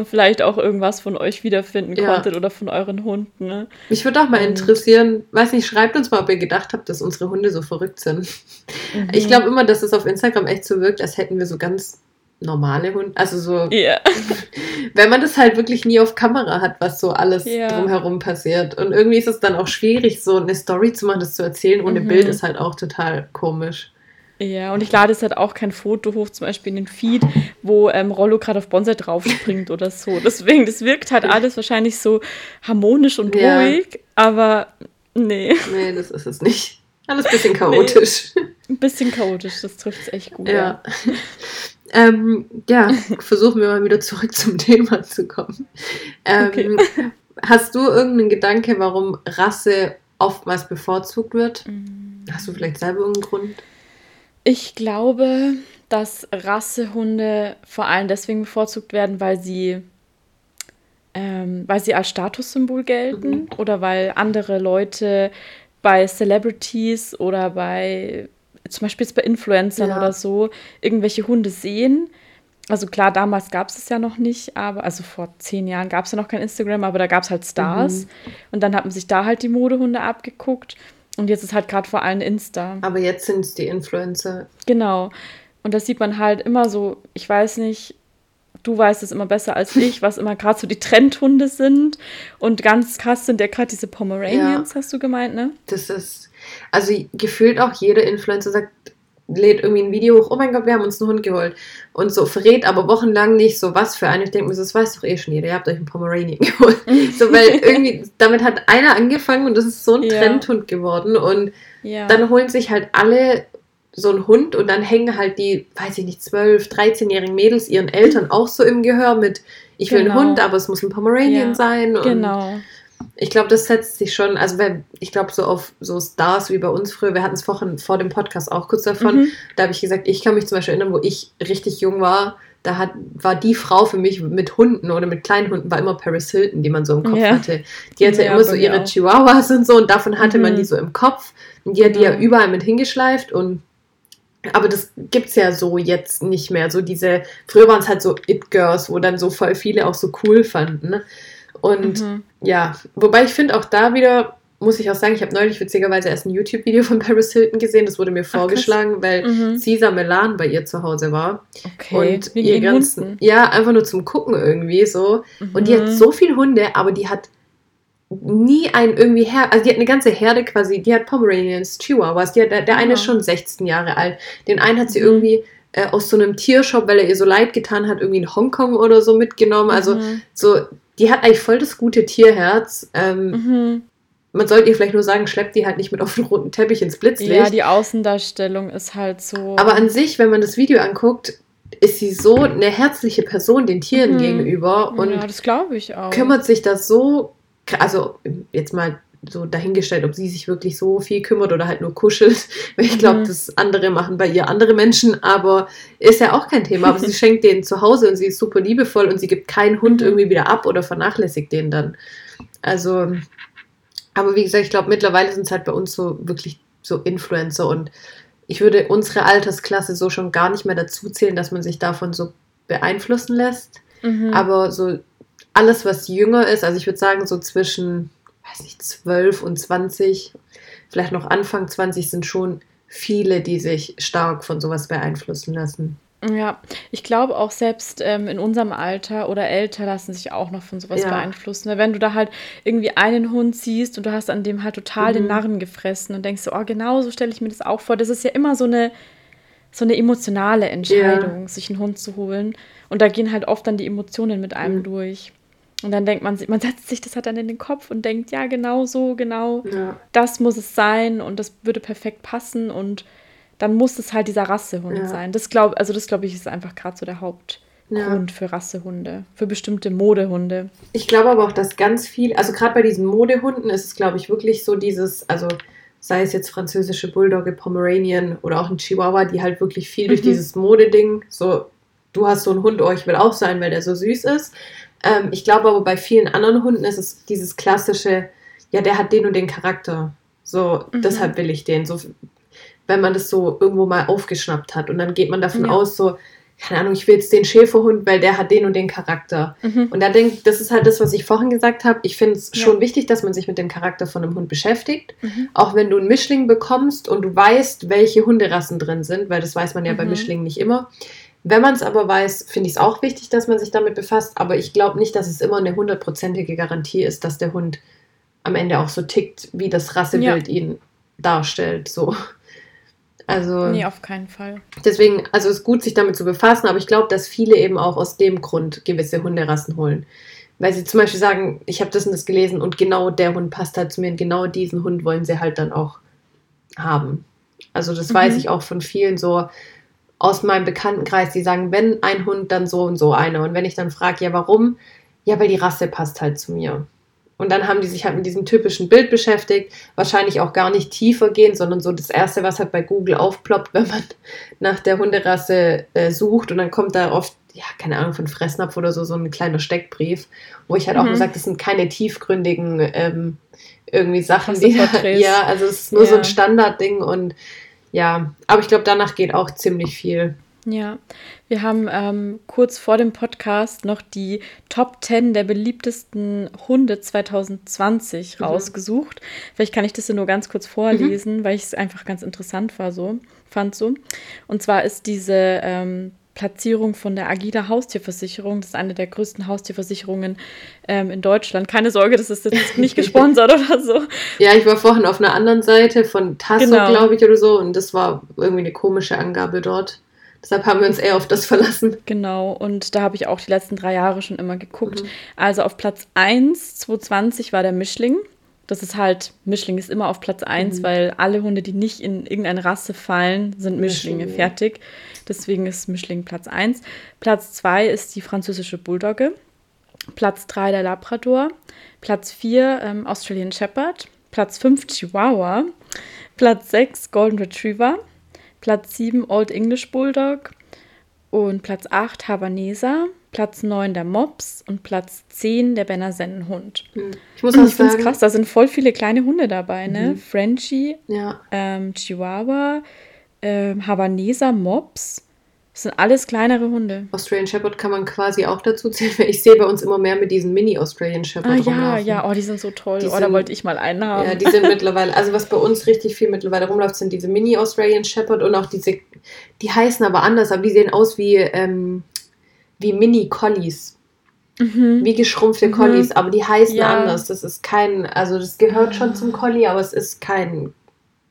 [0.00, 2.14] Und vielleicht auch irgendwas von euch wiederfinden Ja.
[2.14, 3.46] konntet oder von euren Hunden.
[3.46, 3.66] Ne?
[3.90, 7.02] Mich würde auch mal interessieren, weiß nicht, schreibt uns mal, ob ihr gedacht habt, dass
[7.02, 8.20] unsere Hunde so verrückt sind.
[8.94, 9.08] Mhm.
[9.12, 12.00] Ich glaube immer, dass es auf Instagram echt so wirkt, als hätten wir so ganz
[12.40, 13.12] normale Hunde.
[13.16, 13.98] Also so, Ja.
[14.94, 17.68] wenn man das halt wirklich nie auf Kamera hat, was so alles Ja.
[17.68, 18.78] drumherum passiert.
[18.78, 21.84] Und irgendwie ist es dann auch schwierig, so eine Story zu machen, das zu erzählen
[21.84, 22.08] ohne Mhm.
[22.08, 23.92] Bild, ist halt auch total komisch.
[24.40, 27.22] Ja, und ich lade jetzt halt auch kein Foto hoch, zum Beispiel in den Feed,
[27.62, 30.18] wo ähm, Rollo gerade auf Bonsai draufspringt oder so.
[30.24, 32.20] Deswegen, das wirkt halt alles wahrscheinlich so
[32.62, 33.60] harmonisch und Ja.
[33.60, 34.68] ruhig, aber
[35.14, 36.80] nee, Nee, das ist es nicht.
[37.06, 38.32] Alles ein bisschen chaotisch.
[38.68, 40.48] ein bisschen chaotisch, das trifft es echt gut.
[40.48, 40.82] Ja.
[41.92, 45.66] ähm, ja, versuchen wir mal wieder zurück zum Thema zu kommen.
[46.24, 46.76] Ähm, Okay.
[47.42, 51.64] Hast du irgendeinen Gedanke, warum Rasse oftmals bevorzugt wird?
[51.66, 52.24] Mm.
[52.30, 53.54] Hast du vielleicht selber irgendeinen Grund?
[54.44, 55.54] Ich glaube,
[55.88, 59.82] dass Rassehunde vor allem deswegen bevorzugt werden, weil sie,
[61.14, 63.48] ähm, weil sie als Statussymbol gelten Mhm.
[63.58, 65.30] oder weil andere Leute
[65.82, 68.28] bei Celebrities oder bei,
[68.68, 69.96] zum Beispiel jetzt bei Influencern Ja.
[69.98, 72.08] oder so, irgendwelche Hunde sehen.
[72.68, 76.04] Also klar, damals gab es es ja noch nicht, aber also vor zehn Jahren gab
[76.04, 78.06] es ja noch kein Instagram, aber da gab es halt Stars.
[78.52, 80.76] Und dann hat man sich da halt die Modehunde abgeguckt.
[81.16, 82.78] Und jetzt ist halt gerade vor allem Insta.
[82.82, 84.48] Aber jetzt sind es die Influencer.
[84.66, 85.10] Genau.
[85.62, 87.94] Und das sieht man halt immer so, ich weiß nicht,
[88.62, 91.98] du weißt es immer besser als ich, was immer gerade so die Trendhunde sind.
[92.38, 95.50] Und ganz krass sind ja gerade diese Pomeranians, hast du gemeint, ne?
[95.66, 96.30] Das ist,
[96.70, 98.72] also gefühlt auch jeder Influencer sagt,
[99.34, 101.54] lädt irgendwie ein Video hoch, oh mein Gott, wir haben uns einen Hund geholt.
[101.92, 104.22] Und so verrät aber wochenlang nicht so, was für einen.
[104.24, 106.38] Ich denke mir, so, das weiß doch eh schon jeder, ihr habt euch einen Pomeranian
[106.40, 106.78] geholt.
[107.18, 110.18] so, weil irgendwie, damit hat einer angefangen und das ist so ein Ja.
[110.18, 111.16] Trendhund geworden.
[111.16, 111.52] Und
[111.82, 112.06] Ja.
[112.06, 113.44] dann holen sich halt alle
[113.92, 117.88] so einen Hund und dann hängen halt die, weiß ich nicht, 12-, 13-jährigen Mädels ihren
[117.88, 119.42] Eltern auch so im Gehör mit,
[119.78, 120.18] ich will Genau.
[120.18, 121.96] einen Hund, aber es muss ein Pomeranian Ja, sein.
[121.96, 122.60] Und genau.
[123.16, 126.58] Ich glaube, das setzt sich schon, also weil ich glaube, so auf so Stars wie
[126.58, 129.28] bei uns früher, wir hatten es vorhin vor dem Podcast auch kurz davon, Mhm.
[129.56, 132.36] da habe ich gesagt, ich kann mich zum Beispiel erinnern, wo ich richtig jung war,
[132.62, 135.96] da hat, war die Frau für mich mit Hunden oder mit kleinen Hunden, war immer
[135.96, 137.30] Paris Hilton, die man so im Kopf Ja.
[137.36, 137.62] hatte.
[137.98, 138.84] Die hatte Ja, immer so bei ihre auch.
[138.84, 140.56] Chihuahuas und so und davon hatte man Mhm.
[140.56, 141.32] die so im Kopf
[141.64, 142.22] und die hat die ja Genau.
[142.22, 143.62] überall mit hingeschleift und
[144.54, 146.70] aber das gibt's ja so jetzt nicht mehr.
[146.70, 150.10] So diese, früher waren es halt so It-Girls, wo dann so voll viele auch so
[150.24, 150.88] cool fanden.
[150.90, 151.02] Ne?
[151.60, 152.22] Und Mhm.
[152.42, 156.08] ja, wobei ich finde auch da wieder, muss ich auch sagen, ich habe neulich witzigerweise
[156.10, 159.60] erst ein YouTube-Video von Paris Hilton gesehen, das wurde mir vorgeschlagen, weil Mhm.
[159.62, 161.46] Caesar Melan bei ihr zu Hause war.
[161.64, 162.14] Okay.
[162.16, 163.16] Und ihre den ganzen, Hunden.
[163.24, 165.24] ja, einfach nur zum Gucken irgendwie so.
[165.54, 165.92] Und die hat Mhm.
[165.92, 167.28] so viele Hunde, aber die hat
[168.10, 172.32] nie einen irgendwie her, also die hat eine ganze Herde quasi, die hat Pomeranians, Chihuahuas,
[172.32, 173.04] die hat, der, der eine ist Ah.
[173.04, 175.06] schon 16 Jahre alt, den einen hat sie Mhm.
[175.06, 178.34] irgendwie äh, aus so einem Tiershop, weil er ihr so leid getan hat, irgendwie in
[178.34, 180.22] Hongkong oder so mitgenommen, also Mhm.
[180.34, 180.56] so,
[180.98, 183.82] die hat eigentlich voll das gute Tierherz, ähm, Mhm.
[184.32, 186.82] man sollte ihr vielleicht nur sagen, schleppt die halt nicht mit auf den roten Teppich
[186.82, 189.56] ins Blitzlicht, Ja, die Außendarstellung ist halt so.
[189.58, 191.34] aber an sich, wenn man das Video anguckt,
[191.80, 194.18] ist sie so eine herzliche Person den Tieren Mhm.
[194.18, 196.10] gegenüber und ja, das glaube ich auch.
[196.10, 197.32] kümmert sich das so,
[197.78, 198.18] also
[198.52, 198.98] jetzt mal
[199.28, 202.48] so dahingestellt, ob sie sich wirklich so viel kümmert oder halt nur kuschelt.
[202.76, 203.24] Weil ich glaube, Mhm.
[203.26, 205.68] das andere machen bei ihr andere Menschen, aber
[205.98, 206.88] ist ja auch kein Thema.
[206.88, 209.82] Aber sie schenkt den zu Hause und sie ist super liebevoll und sie gibt keinen
[209.82, 210.06] Hund Mhm.
[210.06, 211.96] irgendwie wieder ab oder vernachlässigt den dann.
[212.62, 213.12] Also,
[214.14, 217.68] aber wie gesagt, ich glaube, mittlerweile sind es halt bei uns so wirklich so Influencer
[217.68, 217.90] und
[218.46, 222.12] ich würde unsere Altersklasse so schon gar nicht mehr dazu zählen, dass man sich davon
[222.12, 222.32] so
[222.68, 223.80] beeinflussen lässt.
[224.02, 224.32] Mhm.
[224.32, 224.98] Aber so
[225.52, 228.10] alles, was jünger ist, also ich würde sagen, so zwischen
[228.50, 230.32] weiß nicht, 12 und 20,
[230.88, 235.96] vielleicht noch Anfang 20 sind schon viele, die sich stark von sowas beeinflussen lassen.
[236.28, 240.62] Ja, ich glaube auch selbst ähm, in unserem Alter oder älter lassen sich auch noch
[240.62, 241.08] von sowas ja.
[241.08, 241.78] beeinflussen.
[241.78, 242.28] Wenn du da halt
[242.62, 245.14] irgendwie einen Hund siehst und du hast an dem halt total mhm.
[245.14, 247.96] den Narren gefressen und denkst so, oh, genau so stelle ich mir das auch vor.
[247.96, 248.92] Das ist ja immer so eine,
[249.72, 251.48] so eine emotionale Entscheidung, ja.
[251.48, 252.54] sich einen Hund zu holen.
[252.90, 254.82] Und da gehen halt oft dann die Emotionen mit einem mhm.
[254.82, 255.32] durch.
[255.82, 258.30] Und dann denkt man, man setzt sich das halt dann in den Kopf und denkt,
[258.30, 259.96] ja, genau so, genau, ja.
[260.12, 263.04] das muss es sein und das würde perfekt passen und
[263.58, 265.08] dann muss es halt dieser Rassehund ja.
[265.08, 265.32] sein.
[265.32, 268.36] Das glaube also das glaube ich ist einfach gerade so der Hauptgrund ja.
[268.36, 270.70] für Rassehunde, für bestimmte Modehunde.
[270.92, 274.16] Ich glaube aber auch, dass ganz viel, also gerade bei diesen Modehunden ist es glaube
[274.16, 275.48] ich wirklich so dieses, also
[276.00, 280.20] sei es jetzt französische Bulldogge, Pomeranian oder auch ein Chihuahua, die halt wirklich viel durch
[280.20, 280.28] mhm.
[280.28, 281.66] dieses Modeding, so
[282.12, 284.54] du hast so einen Hund, oh, ich will auch sein, weil der so süß ist.
[285.02, 288.28] Ähm, ich glaube aber bei vielen anderen Hunden ist es dieses klassische,
[288.70, 290.12] ja, der hat den und den Charakter.
[290.42, 291.02] So, mhm.
[291.02, 291.86] deshalb will ich den.
[291.86, 291.98] So
[292.90, 294.90] wenn man das so irgendwo mal aufgeschnappt hat.
[294.90, 295.70] Und dann geht man davon ja.
[295.70, 296.18] aus, so,
[296.60, 299.56] keine Ahnung, ich will jetzt den Schäferhund, weil der hat den und den Charakter.
[299.62, 299.88] Mhm.
[299.90, 302.00] Und da denke das ist halt das, was ich vorhin gesagt habe.
[302.02, 302.62] Ich finde es ja.
[302.62, 305.14] schon wichtig, dass man sich mit dem Charakter von einem Hund beschäftigt.
[305.22, 305.48] Mhm.
[305.54, 309.54] Auch wenn du einen Mischling bekommst und du weißt, welche Hunderassen drin sind, weil das
[309.54, 309.96] weiß man ja mhm.
[309.96, 310.90] bei Mischlingen nicht immer.
[311.42, 314.32] Wenn man es aber weiß, finde ich es auch wichtig, dass man sich damit befasst.
[314.36, 317.78] Aber ich glaube nicht, dass es immer eine hundertprozentige Garantie ist, dass der Hund
[318.42, 320.54] am Ende auch so tickt, wie das Rassebild ja.
[320.54, 320.78] ihn
[321.18, 321.88] darstellt.
[321.88, 322.14] So.
[323.26, 324.60] Also, nee, auf keinen Fall.
[324.84, 327.78] Deswegen, also es ist gut, sich damit zu befassen, aber ich glaube, dass viele eben
[327.78, 330.04] auch aus dem Grund gewisse Hunderassen holen.
[330.58, 333.50] Weil sie zum Beispiel sagen, ich habe das und das gelesen und genau der Hund
[333.50, 336.00] passt halt zu mir und genau diesen Hund wollen sie halt dann auch
[336.76, 337.24] haben.
[337.72, 338.14] Also das mhm.
[338.14, 339.48] weiß ich auch von vielen so
[340.20, 343.42] aus meinem Bekanntenkreis, die sagen, wenn ein Hund, dann so und so einer.
[343.42, 344.78] Und wenn ich dann frage, ja warum?
[345.24, 346.86] Ja, weil die Rasse passt halt zu mir.
[347.38, 350.90] Und dann haben die sich halt mit diesem typischen Bild beschäftigt, wahrscheinlich auch gar nicht
[350.90, 354.02] tiefer gehen, sondern so das Erste, was halt bei Google aufploppt, wenn man
[354.60, 358.76] nach der Hunderasse äh, sucht und dann kommt da oft, ja, keine Ahnung, von Fressnapf
[358.76, 360.28] oder so, so ein kleiner Steckbrief,
[360.68, 361.04] wo ich halt mhm.
[361.04, 363.38] auch gesagt, das sind keine tiefgründigen ähm,
[363.90, 366.10] irgendwie Sachen, die da, ja, also es ist nur ja.
[366.10, 367.34] so ein Standardding und
[367.92, 370.36] ja, aber ich glaube, danach geht auch ziemlich viel.
[370.66, 370.98] Ja,
[371.48, 378.38] wir haben ähm, kurz vor dem Podcast noch die Top 10 der beliebtesten Hunde 2020
[378.38, 378.44] mhm.
[378.44, 379.20] rausgesucht.
[379.54, 381.44] Vielleicht kann ich das ja nur ganz kurz vorlesen, mhm.
[381.44, 383.18] weil ich es einfach ganz interessant war so,
[383.48, 383.94] fand so.
[384.48, 388.62] Und zwar ist diese ähm, Platzierung von der Agida Haustierversicherung.
[388.62, 390.38] Das ist eine der größten Haustierversicherungen
[390.88, 391.68] ähm, in Deutschland.
[391.68, 394.04] Keine Sorge, das ist jetzt nicht gesponsert oder so.
[394.38, 396.88] Ja, ich war vorhin auf einer anderen Seite von Tasso, genau.
[396.88, 397.58] glaube ich, oder so.
[397.58, 400.00] Und das war irgendwie eine komische Angabe dort.
[400.42, 401.98] Deshalb haben wir uns eher auf das verlassen.
[402.06, 405.02] Genau, und da habe ich auch die letzten drei Jahre schon immer geguckt.
[405.02, 405.08] Mhm.
[405.36, 408.16] Also auf Platz 1, 2020 war der Mischling.
[408.70, 410.82] Das ist halt, Mischling ist immer auf Platz 1, mhm.
[410.84, 414.36] weil alle Hunde, die nicht in irgendeine Rasse fallen, sind Mischlinge, Mischling.
[414.36, 414.80] fertig.
[415.26, 416.82] Deswegen ist Mischling Platz 1.
[417.18, 419.34] Platz 2 ist die französische Bulldogge.
[420.14, 421.48] Platz 3 der Labrador.
[422.00, 424.06] Platz 4 ähm, Australian Shepherd.
[424.30, 425.64] Platz 5 Chihuahua.
[426.36, 427.98] Platz 6 Golden Retriever.
[428.60, 430.52] Platz 7 Old English Bulldog
[431.30, 436.84] und Platz 8 Havaneser, Platz 9 der Mops und Platz 10 der Berner Sennenhund.
[436.94, 437.12] Hm.
[437.36, 440.10] Ich muss auch ich finde es krass, da sind voll viele kleine Hunde dabei, ne?
[440.10, 440.16] Mhm.
[440.16, 441.40] Frenchie, ja.
[441.52, 442.82] ähm, Chihuahua,
[443.42, 445.24] ähm, Havaneser, Mops.
[445.72, 447.06] Das sind alles kleinere Hunde.
[447.12, 449.14] Australian Shepherd kann man quasi auch dazu zählen.
[449.28, 451.52] Ich sehe bei uns immer mehr mit diesen Mini-Australian Shepherd.
[451.52, 452.06] Ah ja, rumlaufen.
[452.06, 452.98] ja, oh, die sind so toll.
[452.98, 454.28] Die oh, sind, da wollte ich mal einen haben.
[454.28, 458.02] Ja, die sind mittlerweile, also was bei uns richtig viel mittlerweile rumläuft, sind diese Mini-Australian
[458.02, 458.98] Shepherd und auch diese,
[459.62, 462.02] die heißen aber anders, aber die sehen aus wie, ähm,
[462.80, 463.96] wie Mini-Collies.
[464.58, 465.04] Mhm.
[465.04, 465.72] Wie geschrumpfte mhm.
[465.72, 466.98] Collies, aber die heißen ja.
[466.98, 467.26] anders.
[467.26, 470.74] Das ist kein, also das gehört schon zum Collie, aber es ist kein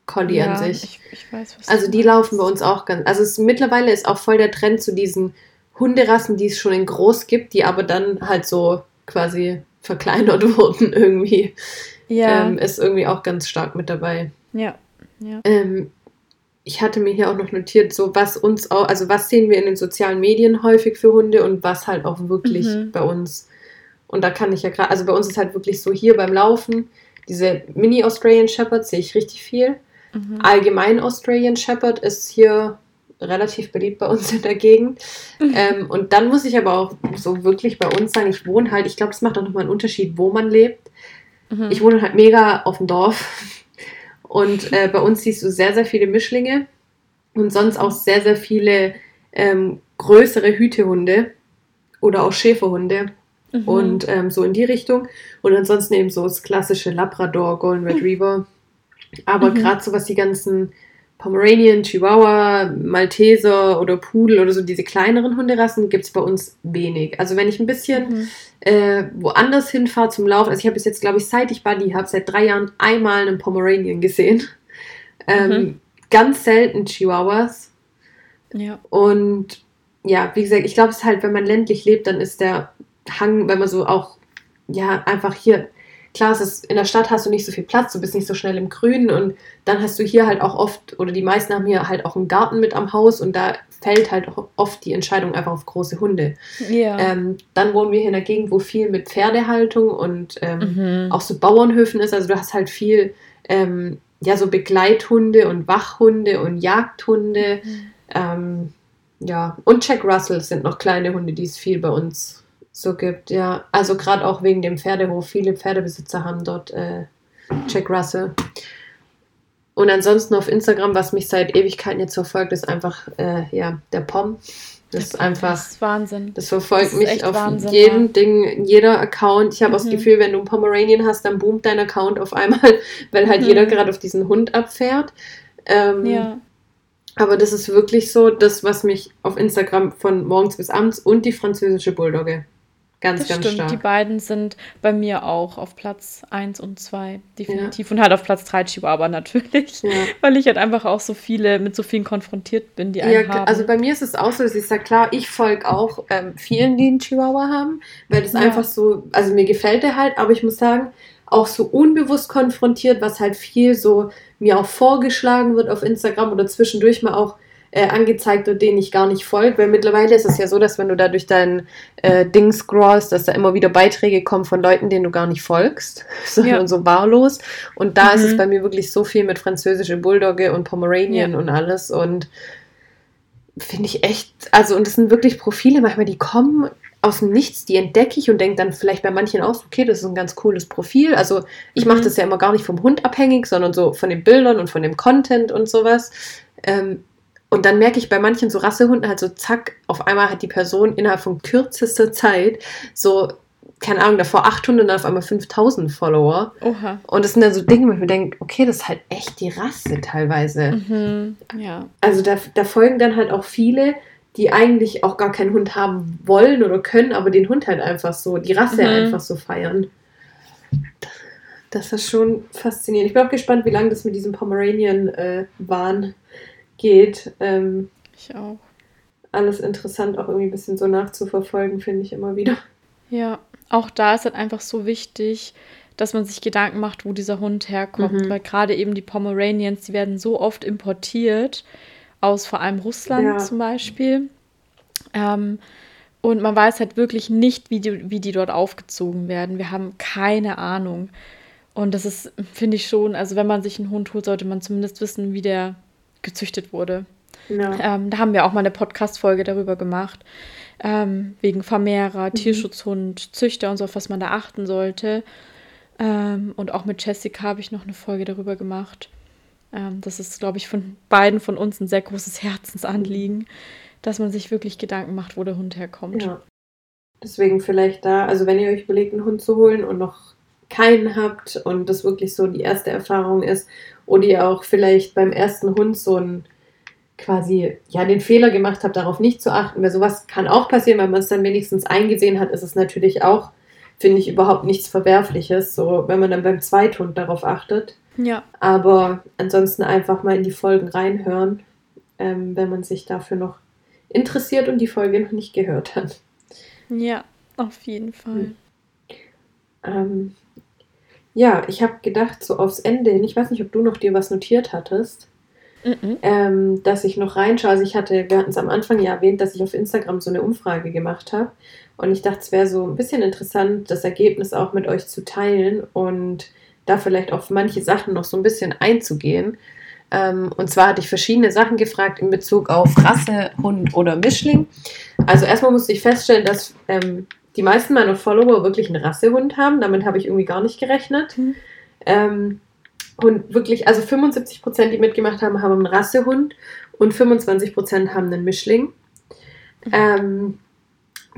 [0.06, 0.84] Collie ja, an sich.
[0.84, 3.06] Ich, ich weiß, also die laufen bei uns auch ganz.
[3.06, 5.36] Also es mittlerweile ist auch voll der Trend zu diesen
[5.80, 10.94] Hunderassen, die es schon in groß gibt, die aber dann halt so quasi verkleinert wurden
[10.94, 11.54] irgendwie.
[12.08, 12.48] Ja.
[12.48, 14.32] Ähm, ist irgendwie auch ganz stark mit dabei.
[14.54, 14.76] Ja.
[15.20, 15.42] ja.
[15.44, 15.92] Ähm,
[16.70, 19.58] ich hatte mir hier auch noch notiert, so was uns auch, also was sehen wir
[19.58, 22.92] in den sozialen Medien häufig für Hunde und was halt auch wirklich mhm.
[22.92, 23.50] bei uns.
[24.06, 26.32] Und da kann ich ja gerade, also bei uns ist halt wirklich so hier beim
[26.32, 26.88] Laufen,
[27.28, 29.78] diese Mini-Australian Shepherds sehe ich richtig viel.
[30.14, 30.42] Mhm.
[30.44, 32.78] Allgemein Australian Shepherd ist hier
[33.20, 35.00] relativ beliebt bei uns in der Gegend.
[35.40, 35.54] Mhm.
[35.56, 38.86] Ähm, und dann muss ich aber auch so wirklich bei uns sagen, ich wohne halt,
[38.86, 40.92] ich glaube, es macht auch nochmal einen Unterschied, wo man lebt.
[41.50, 41.72] Mhm.
[41.72, 43.56] Ich wohne halt mega auf dem Dorf.
[44.30, 46.68] Und äh, bei uns siehst du sehr, sehr viele Mischlinge
[47.34, 48.94] und sonst auch sehr, sehr viele
[49.34, 51.32] ähm, größere Hütehunde
[52.00, 53.12] oder auch Schäferhunde.
[53.52, 53.68] Mhm.
[53.68, 55.08] Und ähm, so in die Richtung.
[55.42, 58.46] Und ansonsten eben so das klassische Labrador, Golden Retriever.
[59.26, 59.56] Aber mhm.
[59.56, 60.74] gerade so was die ganzen
[61.20, 67.20] Pomeranian, Chihuahua, Malteser oder Pudel oder so diese kleineren Hunderassen gibt es bei uns wenig.
[67.20, 68.28] Also wenn ich ein bisschen mhm.
[68.62, 71.92] äh, woanders hinfahre zum Laufen, also ich habe bis jetzt, glaube ich, seit ich Buddy
[71.92, 74.44] habe, seit drei Jahren einmal einen Pomeranian gesehen.
[75.28, 75.80] Ähm, mhm.
[76.10, 77.72] Ganz selten Chihuahuas.
[78.52, 78.80] Ja.
[78.90, 79.64] Und
[80.04, 82.74] ja, wie gesagt, ich glaube, es ist halt, wenn man ländlich lebt, dann ist der
[83.20, 84.18] Hang, wenn man so auch,
[84.68, 85.70] ja, einfach hier,
[86.20, 88.28] klar, es ist, in der Stadt hast du nicht so viel Platz, du bist nicht
[88.28, 91.54] so schnell im Grünen und dann hast du hier halt auch oft, oder die meisten
[91.54, 94.84] haben hier halt auch einen Garten mit am Haus und da fällt halt auch oft
[94.84, 96.36] die Entscheidung einfach auf große Hunde.
[96.70, 97.00] Ja.
[97.00, 101.12] Ähm, dann wohnen wir hier in der Gegend, wo viel mit Pferdehaltung und ähm, mhm.
[101.14, 103.14] auch so Bauernhöfen ist, also du hast halt viel,
[103.48, 107.62] ähm, ja, so Begleithunde und Wachhunde und Jagdhunde.
[107.64, 107.82] Mhm.
[108.14, 108.74] Ähm,
[109.22, 113.30] ja, und Jack Russell sind noch kleine Hunde, die es viel bei uns so gibt,
[113.30, 113.66] ja.
[113.72, 115.28] Also gerade auch wegen dem Pferdehof.
[115.28, 117.06] Viele Pferdebesitzer haben dort äh,
[117.68, 118.34] Jack Russell.
[119.74, 124.02] Und ansonsten auf Instagram, was mich seit Ewigkeiten jetzt verfolgt, ist einfach äh, ja, der
[124.02, 124.38] Pom.
[124.92, 125.52] Das ist einfach.
[125.52, 126.34] Das ist Wahnsinn.
[126.34, 128.12] Das verfolgt das mich auf Wahnsinn, jedem ja.
[128.12, 129.54] Ding, jeder Account.
[129.54, 129.76] Ich habe mhm.
[129.76, 129.90] auch das.
[129.90, 132.60] Gefühl, wenn du einen Pomeranian hast, dann boomt dein Account auf einmal,
[133.12, 133.48] weil halt mhm.
[133.48, 135.14] jeder gerade auf diesen Hund abfährt.
[135.66, 136.40] Ähm, ja.
[137.16, 141.26] Aber das ist wirklich so, das, was mich auf Instagram von morgens bis abends und
[141.26, 142.46] die französische Bulldogge
[143.02, 143.56] Ganz, das ganz stimmt.
[143.56, 143.70] stark.
[143.70, 147.90] Die beiden sind bei mir auch auf Platz 1 und 2, definitiv.
[147.90, 147.96] Ja.
[147.96, 149.82] Und halt auf Platz 3 Chihuahua natürlich.
[149.84, 149.90] Ja.
[150.22, 153.28] Weil ich halt einfach auch so viele, mit so vielen konfrontiert bin, die einen ja,
[153.30, 153.48] haben.
[153.48, 156.34] Also bei mir ist es auch so, dass ich sage, klar, ich folge auch ähm,
[156.38, 158.42] vielen, die einen Chihuahua haben, weil das ja.
[158.42, 160.92] einfach so, also mir gefällt der halt, aber ich muss sagen,
[161.26, 166.48] auch so unbewusst konfrontiert, was halt viel so mir auch vorgeschlagen wird auf Instagram oder
[166.48, 167.36] zwischendurch mal auch
[167.72, 169.58] äh, angezeigt wird, denen ich gar nicht folge.
[169.58, 171.68] Weil mittlerweile ist es ja so, dass wenn du da durch dein
[171.98, 175.42] äh, Ding scrollst, dass da immer wieder Beiträge kommen von Leuten, denen du gar nicht
[175.42, 176.06] folgst.
[176.26, 176.60] So, ja.
[176.60, 177.40] Und so wahllos.
[177.76, 178.16] Und da mhm.
[178.16, 178.38] ist es mhm.
[178.38, 181.38] bei mir wirklich so viel mit französische Bulldogge und Pomeranian ja.
[181.38, 181.90] und alles.
[181.90, 182.30] Und
[183.58, 186.70] finde ich echt, also und es sind wirklich Profile, manchmal die kommen
[187.02, 190.00] aus dem Nichts, die entdecke ich und denke dann vielleicht bei manchen auch, okay, das
[190.00, 191.16] ist ein ganz cooles Profil.
[191.16, 191.44] Also
[191.74, 192.04] ich mache mhm.
[192.04, 194.84] das ja immer gar nicht vom Hund abhängig, sondern so von den Bildern und von
[194.84, 196.12] dem Content und sowas.
[196.64, 197.04] Ähm,
[197.50, 200.48] und dann merke ich bei manchen so Rassehunden halt so, zack, auf einmal hat die
[200.48, 202.60] Person innerhalb von kürzester Zeit
[202.94, 203.30] so,
[203.80, 206.54] keine Ahnung, davor 800 und dann auf einmal 5000 Follower.
[206.62, 207.00] Oha.
[207.08, 209.40] Und das sind dann so Dinge, wo ich mir denke, okay, das ist halt echt
[209.40, 210.74] die Rasse teilweise.
[210.74, 211.38] Mhm.
[211.58, 211.88] Ja.
[212.02, 213.96] Also da, da folgen dann halt auch viele,
[214.38, 218.14] die eigentlich auch gar keinen Hund haben wollen oder können, aber den Hund halt einfach
[218.14, 218.90] so, die Rasse mhm.
[218.90, 219.88] einfach so feiern.
[221.72, 223.08] Das ist schon faszinierend.
[223.08, 226.14] Ich bin auch gespannt, wie lange das mit diesem Pomeranian äh, waren
[226.80, 227.34] geht.
[227.40, 228.58] Ähm, ich auch.
[229.32, 232.58] Alles interessant, auch irgendwie ein bisschen so nachzuverfolgen, finde ich immer wieder.
[233.12, 235.54] Ja, auch da ist halt einfach so wichtig,
[235.98, 238.14] dass man sich Gedanken macht, wo dieser Hund herkommt.
[238.14, 238.30] Mhm.
[238.30, 241.64] Weil gerade eben die Pomeranians, die werden so oft importiert,
[242.22, 243.38] aus vor allem Russland ja.
[243.38, 244.30] zum Beispiel.
[245.14, 245.60] Ähm,
[246.22, 249.58] und man weiß halt wirklich nicht, wie die, wie die dort aufgezogen werden.
[249.58, 251.10] Wir haben keine Ahnung.
[251.74, 254.62] Und das ist, finde ich schon, also wenn man sich einen Hund holt, sollte man
[254.62, 255.76] zumindest wissen, wie der
[256.22, 257.06] gezüchtet wurde.
[257.48, 257.96] Ja.
[257.96, 260.20] Ähm, da haben wir auch mal eine Podcast-Folge darüber gemacht,
[260.84, 262.34] ähm, wegen Vermehrer, mhm.
[262.34, 265.24] Tierschutzhund, Züchter und so, auf was man da achten sollte.
[265.98, 269.10] Ähm, und auch mit Jessica habe ich noch eine Folge darüber gemacht.
[269.74, 273.48] Ähm, das ist, glaube ich, von beiden von uns ein sehr großes Herzensanliegen,
[274.02, 276.24] dass man sich wirklich Gedanken macht, wo der Hund herkommt.
[276.24, 276.42] Ja.
[277.22, 280.36] Deswegen vielleicht da, also wenn ihr euch überlegt, einen Hund zu holen und noch
[280.70, 283.68] keinen habt und das wirklich so die erste Erfahrung ist
[284.10, 286.44] oder ihr auch vielleicht beim ersten Hund so ein
[287.18, 291.00] quasi ja den Fehler gemacht habt, darauf nicht zu achten, weil sowas kann auch passieren,
[291.00, 293.52] wenn man es dann wenigstens eingesehen hat, ist es natürlich auch,
[294.00, 297.96] finde ich, überhaupt nichts Verwerfliches, so wenn man dann beim Zweithund darauf achtet.
[298.18, 298.44] Ja.
[298.60, 301.62] Aber ansonsten einfach mal in die Folgen reinhören,
[302.18, 303.58] ähm, wenn man sich dafür noch
[304.10, 306.20] interessiert und die Folge noch nicht gehört hat.
[306.90, 307.24] Ja,
[307.58, 308.52] auf jeden Fall.
[309.84, 310.36] Ähm,
[311.34, 314.14] ja, ich habe gedacht, so aufs Ende hin, ich weiß nicht, ob du noch dir
[314.14, 315.28] was notiert hattest,
[315.84, 316.18] mhm.
[316.22, 317.72] ähm, dass ich noch reinschaue.
[317.72, 320.30] Also ich hatte, wir hatten es am Anfang ja erwähnt, dass ich auf Instagram so
[320.30, 321.52] eine Umfrage gemacht habe.
[321.98, 325.24] Und ich dachte, es wäre so ein bisschen interessant, das Ergebnis auch mit euch zu
[325.26, 326.50] teilen und
[326.86, 329.58] da vielleicht auf manche Sachen noch so ein bisschen einzugehen.
[330.12, 334.66] Ähm, und zwar hatte ich verschiedene Sachen gefragt in Bezug auf Rasse, Hund oder Mischling.
[335.28, 337.28] Also erstmal musste ich feststellen, dass ähm,
[337.60, 339.82] die meisten meiner Follower wirklich einen Rassehund haben.
[339.82, 341.38] Damit habe ich irgendwie gar nicht gerechnet.
[341.38, 341.56] Mhm.
[342.06, 342.62] Ähm,
[343.18, 346.56] und wirklich, also 75 Prozent, die mitgemacht haben, haben einen Rassehund
[346.98, 348.94] und 25 Prozent haben einen Mischling.
[349.84, 349.92] Mhm.
[349.92, 350.60] Ähm,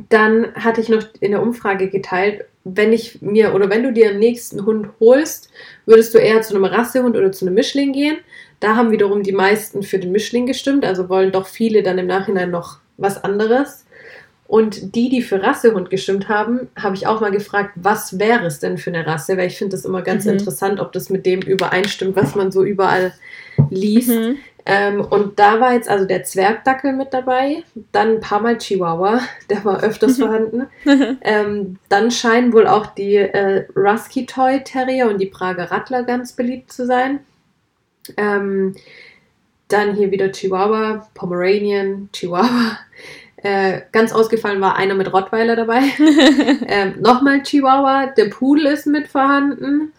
[0.09, 4.11] dann hatte ich noch in der Umfrage geteilt, wenn ich mir oder wenn du dir
[4.11, 5.49] einen nächsten Hund holst,
[5.87, 8.17] würdest du eher zu einem Rassehund oder zu einem Mischling gehen.
[8.59, 12.05] Da haben wiederum die meisten für den Mischling gestimmt, also wollen doch viele dann im
[12.05, 13.85] Nachhinein noch was anderes.
[14.51, 18.59] Und die, die für Rassehund gestimmt haben, habe ich auch mal gefragt, was wäre es
[18.59, 19.37] denn für eine Rasse?
[19.37, 20.33] Weil ich finde das immer ganz mhm.
[20.33, 23.13] interessant, ob das mit dem übereinstimmt, was man so überall
[23.69, 24.09] liest.
[24.09, 24.39] Mhm.
[24.65, 29.21] Ähm, und da war jetzt also der Zwergdackel mit dabei, dann ein paar Mal Chihuahua,
[29.49, 30.67] der war öfters vorhanden.
[31.21, 36.33] ähm, dann scheinen wohl auch die äh, Rusky Toy Terrier und die Prager Rattler ganz
[36.33, 37.21] beliebt zu sein.
[38.17, 38.75] Ähm,
[39.69, 42.79] dann hier wieder Chihuahua, Pomeranian, Chihuahua.
[43.43, 45.81] Äh, ganz ausgefallen war einer mit Rottweiler dabei.
[46.67, 49.93] ähm, Nochmal Chihuahua, der Pudel ist mit vorhanden.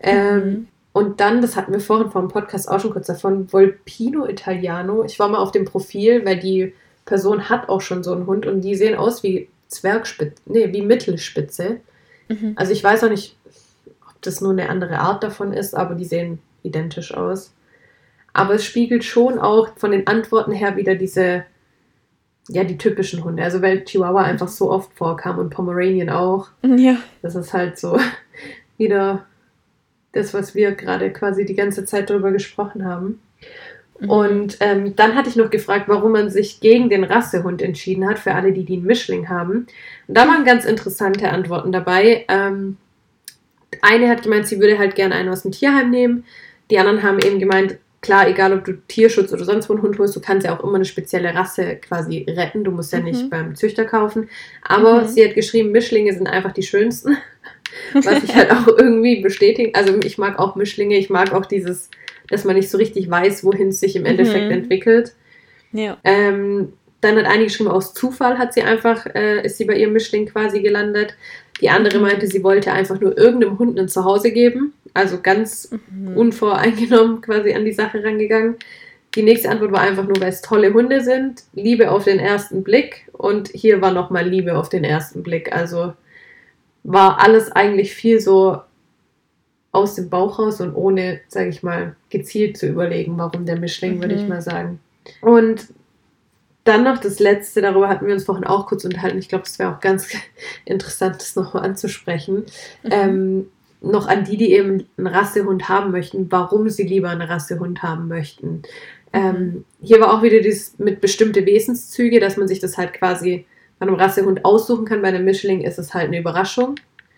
[0.00, 0.68] Ähm, mhm.
[0.92, 5.04] Und dann, das hatten wir vorhin vom Podcast auch schon kurz davon, Volpino Italiano.
[5.04, 6.74] Ich war mal auf dem Profil, weil die
[7.04, 10.82] Person hat auch schon so einen Hund und die sehen aus wie Zwergspitze, nee, wie
[10.82, 11.80] Mittelspitze.
[12.28, 12.54] Mhm.
[12.56, 13.36] Also ich weiß auch nicht,
[14.08, 17.52] ob das nur eine andere Art davon ist, aber die sehen identisch aus.
[18.32, 21.44] Aber es spiegelt schon auch von den Antworten her wieder diese
[22.48, 23.42] ja, die typischen Hunde.
[23.42, 26.48] Also weil Chihuahua einfach so oft vorkam und Pomeranian auch.
[26.62, 26.96] Ja.
[27.22, 27.98] Das ist halt so
[28.78, 29.26] wieder
[30.12, 33.20] das, was wir gerade quasi die ganze Zeit darüber gesprochen haben.
[34.00, 34.10] Mhm.
[34.10, 38.18] Und ähm, dann hatte ich noch gefragt, warum man sich gegen den Rassehund entschieden hat,
[38.18, 39.66] für alle, die, die einen Mischling haben.
[40.06, 42.24] Und da waren ganz interessante Antworten dabei.
[42.28, 42.78] Ähm,
[43.82, 46.24] eine hat gemeint, sie würde halt gerne einen aus dem Tierheim nehmen.
[46.70, 49.98] Die anderen haben eben gemeint, klar, egal ob du Tierschutz oder sonst wo einen Hund
[49.98, 52.64] holst, du kannst ja auch immer eine spezielle Rasse quasi retten.
[52.64, 53.04] Du musst ja mhm.
[53.06, 54.28] nicht beim Züchter kaufen.
[54.62, 55.08] Aber mhm.
[55.08, 57.16] sie hat geschrieben, Mischlinge sind einfach die schönsten.
[57.92, 59.74] Was ich halt auch irgendwie bestätige.
[59.74, 61.90] Also ich mag auch Mischlinge, ich mag auch dieses,
[62.28, 64.52] dass man nicht so richtig weiß, wohin es sich im Endeffekt mhm.
[64.52, 65.14] entwickelt.
[65.72, 65.98] Ja.
[66.04, 69.92] Ähm, dann hat einige geschrieben, aus Zufall hat sie einfach, äh, ist sie bei ihrem
[69.92, 71.14] Mischling quasi gelandet.
[71.60, 72.04] Die andere mhm.
[72.04, 74.72] meinte, sie wollte einfach nur irgendeinem Hund ein Zuhause geben.
[74.94, 76.16] Also ganz mhm.
[76.16, 78.56] unvoreingenommen quasi an die Sache rangegangen.
[79.14, 81.42] Die nächste Antwort war einfach nur, weil es tolle Hunde sind.
[81.54, 83.08] Liebe auf den ersten Blick.
[83.12, 85.54] Und hier war nochmal Liebe auf den ersten Blick.
[85.54, 85.94] Also
[86.84, 88.60] war alles eigentlich viel so
[89.72, 93.96] aus dem Bauch raus und ohne, sage ich mal, gezielt zu überlegen, warum der Mischling,
[93.96, 94.02] mhm.
[94.02, 94.28] würde ich mhm.
[94.28, 94.80] mal sagen.
[95.20, 95.68] Und
[96.64, 99.18] dann noch das Letzte, darüber hatten wir uns vorhin auch kurz unterhalten.
[99.18, 100.08] Ich glaube, es wäre auch ganz
[100.64, 102.44] interessant, das nochmal anzusprechen.
[102.82, 102.90] Mhm.
[102.90, 103.50] Ähm,
[103.80, 108.08] noch an die, die eben einen Rassehund haben möchten, warum sie lieber einen Rassehund haben
[108.08, 108.62] möchten.
[109.12, 113.46] Ähm, hier war auch wieder dieses mit bestimmte Wesenszüge, dass man sich das halt quasi
[113.78, 115.02] bei einem Rassehund aussuchen kann.
[115.02, 116.74] Bei einem Mischling ist es halt eine Überraschung.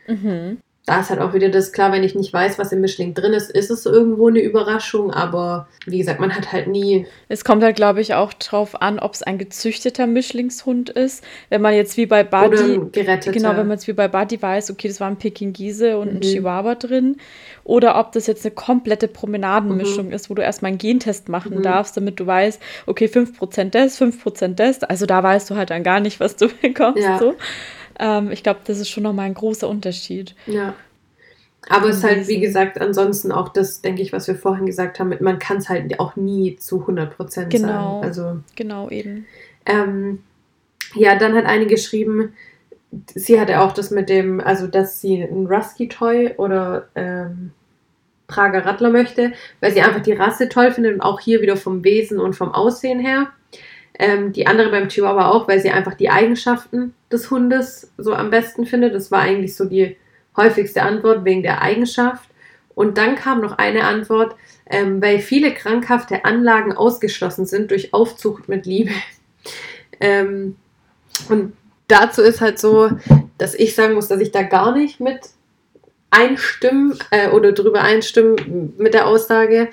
[0.07, 0.59] Mhm
[0.91, 3.33] da ist halt auch wieder das klar, wenn ich nicht weiß, was im Mischling drin
[3.33, 7.07] ist, ist es irgendwo eine Überraschung, aber wie gesagt, man hat halt nie.
[7.29, 11.23] Es kommt halt, glaube ich, auch drauf an, ob es ein gezüchteter Mischlingshund ist.
[11.49, 12.81] Wenn man jetzt wie bei Buddy.
[12.91, 13.33] gerettet.
[13.33, 16.17] Genau, wenn man jetzt wie bei Buddy weiß, okay, das war ein Pekingese und mhm.
[16.17, 17.19] ein Chihuahua drin.
[17.63, 20.13] Oder ob das jetzt eine komplette Promenadenmischung mhm.
[20.13, 21.63] ist, wo du erstmal einen Gentest machen mhm.
[21.63, 24.83] darfst, damit du weißt, okay, 5% des, 5% des.
[24.83, 27.05] Also da weißt du halt dann gar nicht, was du bekommst.
[27.05, 27.17] Ja.
[27.21, 27.37] So.
[28.01, 30.35] Ähm, ich glaube, das ist schon nochmal ein großer Unterschied.
[30.47, 30.75] Ja.
[31.69, 34.99] Aber es ist halt, wie gesagt, ansonsten auch das, denke ich, was wir vorhin gesagt
[34.99, 38.05] haben, man kann es halt auch nie zu 100 Prozent genau, sagen.
[38.05, 39.27] Also, genau, eben.
[39.67, 40.21] Ähm,
[40.95, 42.33] ja, dann hat eine geschrieben,
[43.15, 47.53] sie hatte auch das mit dem, also dass sie ein Rusky-Toy oder ähm,
[48.27, 51.85] Prager Rattler möchte, weil sie einfach die Rasse toll findet und auch hier wieder vom
[51.85, 53.29] Wesen und vom Aussehen her.
[53.99, 58.31] Ähm, die andere beim Chihuahua auch, weil sie einfach die Eigenschaften des Hundes so am
[58.31, 58.95] besten findet.
[58.95, 59.97] Das war eigentlich so die
[60.37, 62.29] häufigste Antwort wegen der Eigenschaft.
[62.75, 64.37] Und dann kam noch eine Antwort,
[64.67, 68.93] ähm, weil viele krankhafte Anlagen ausgeschlossen sind durch Aufzucht mit Liebe.
[70.03, 70.57] Ähm,
[71.29, 71.53] und
[71.87, 72.91] dazu ist halt so,
[73.37, 75.21] dass ich sagen muss, dass ich da gar nicht mit
[76.09, 79.69] einstimmen äh, oder drüber einstimmen mit der Aussage,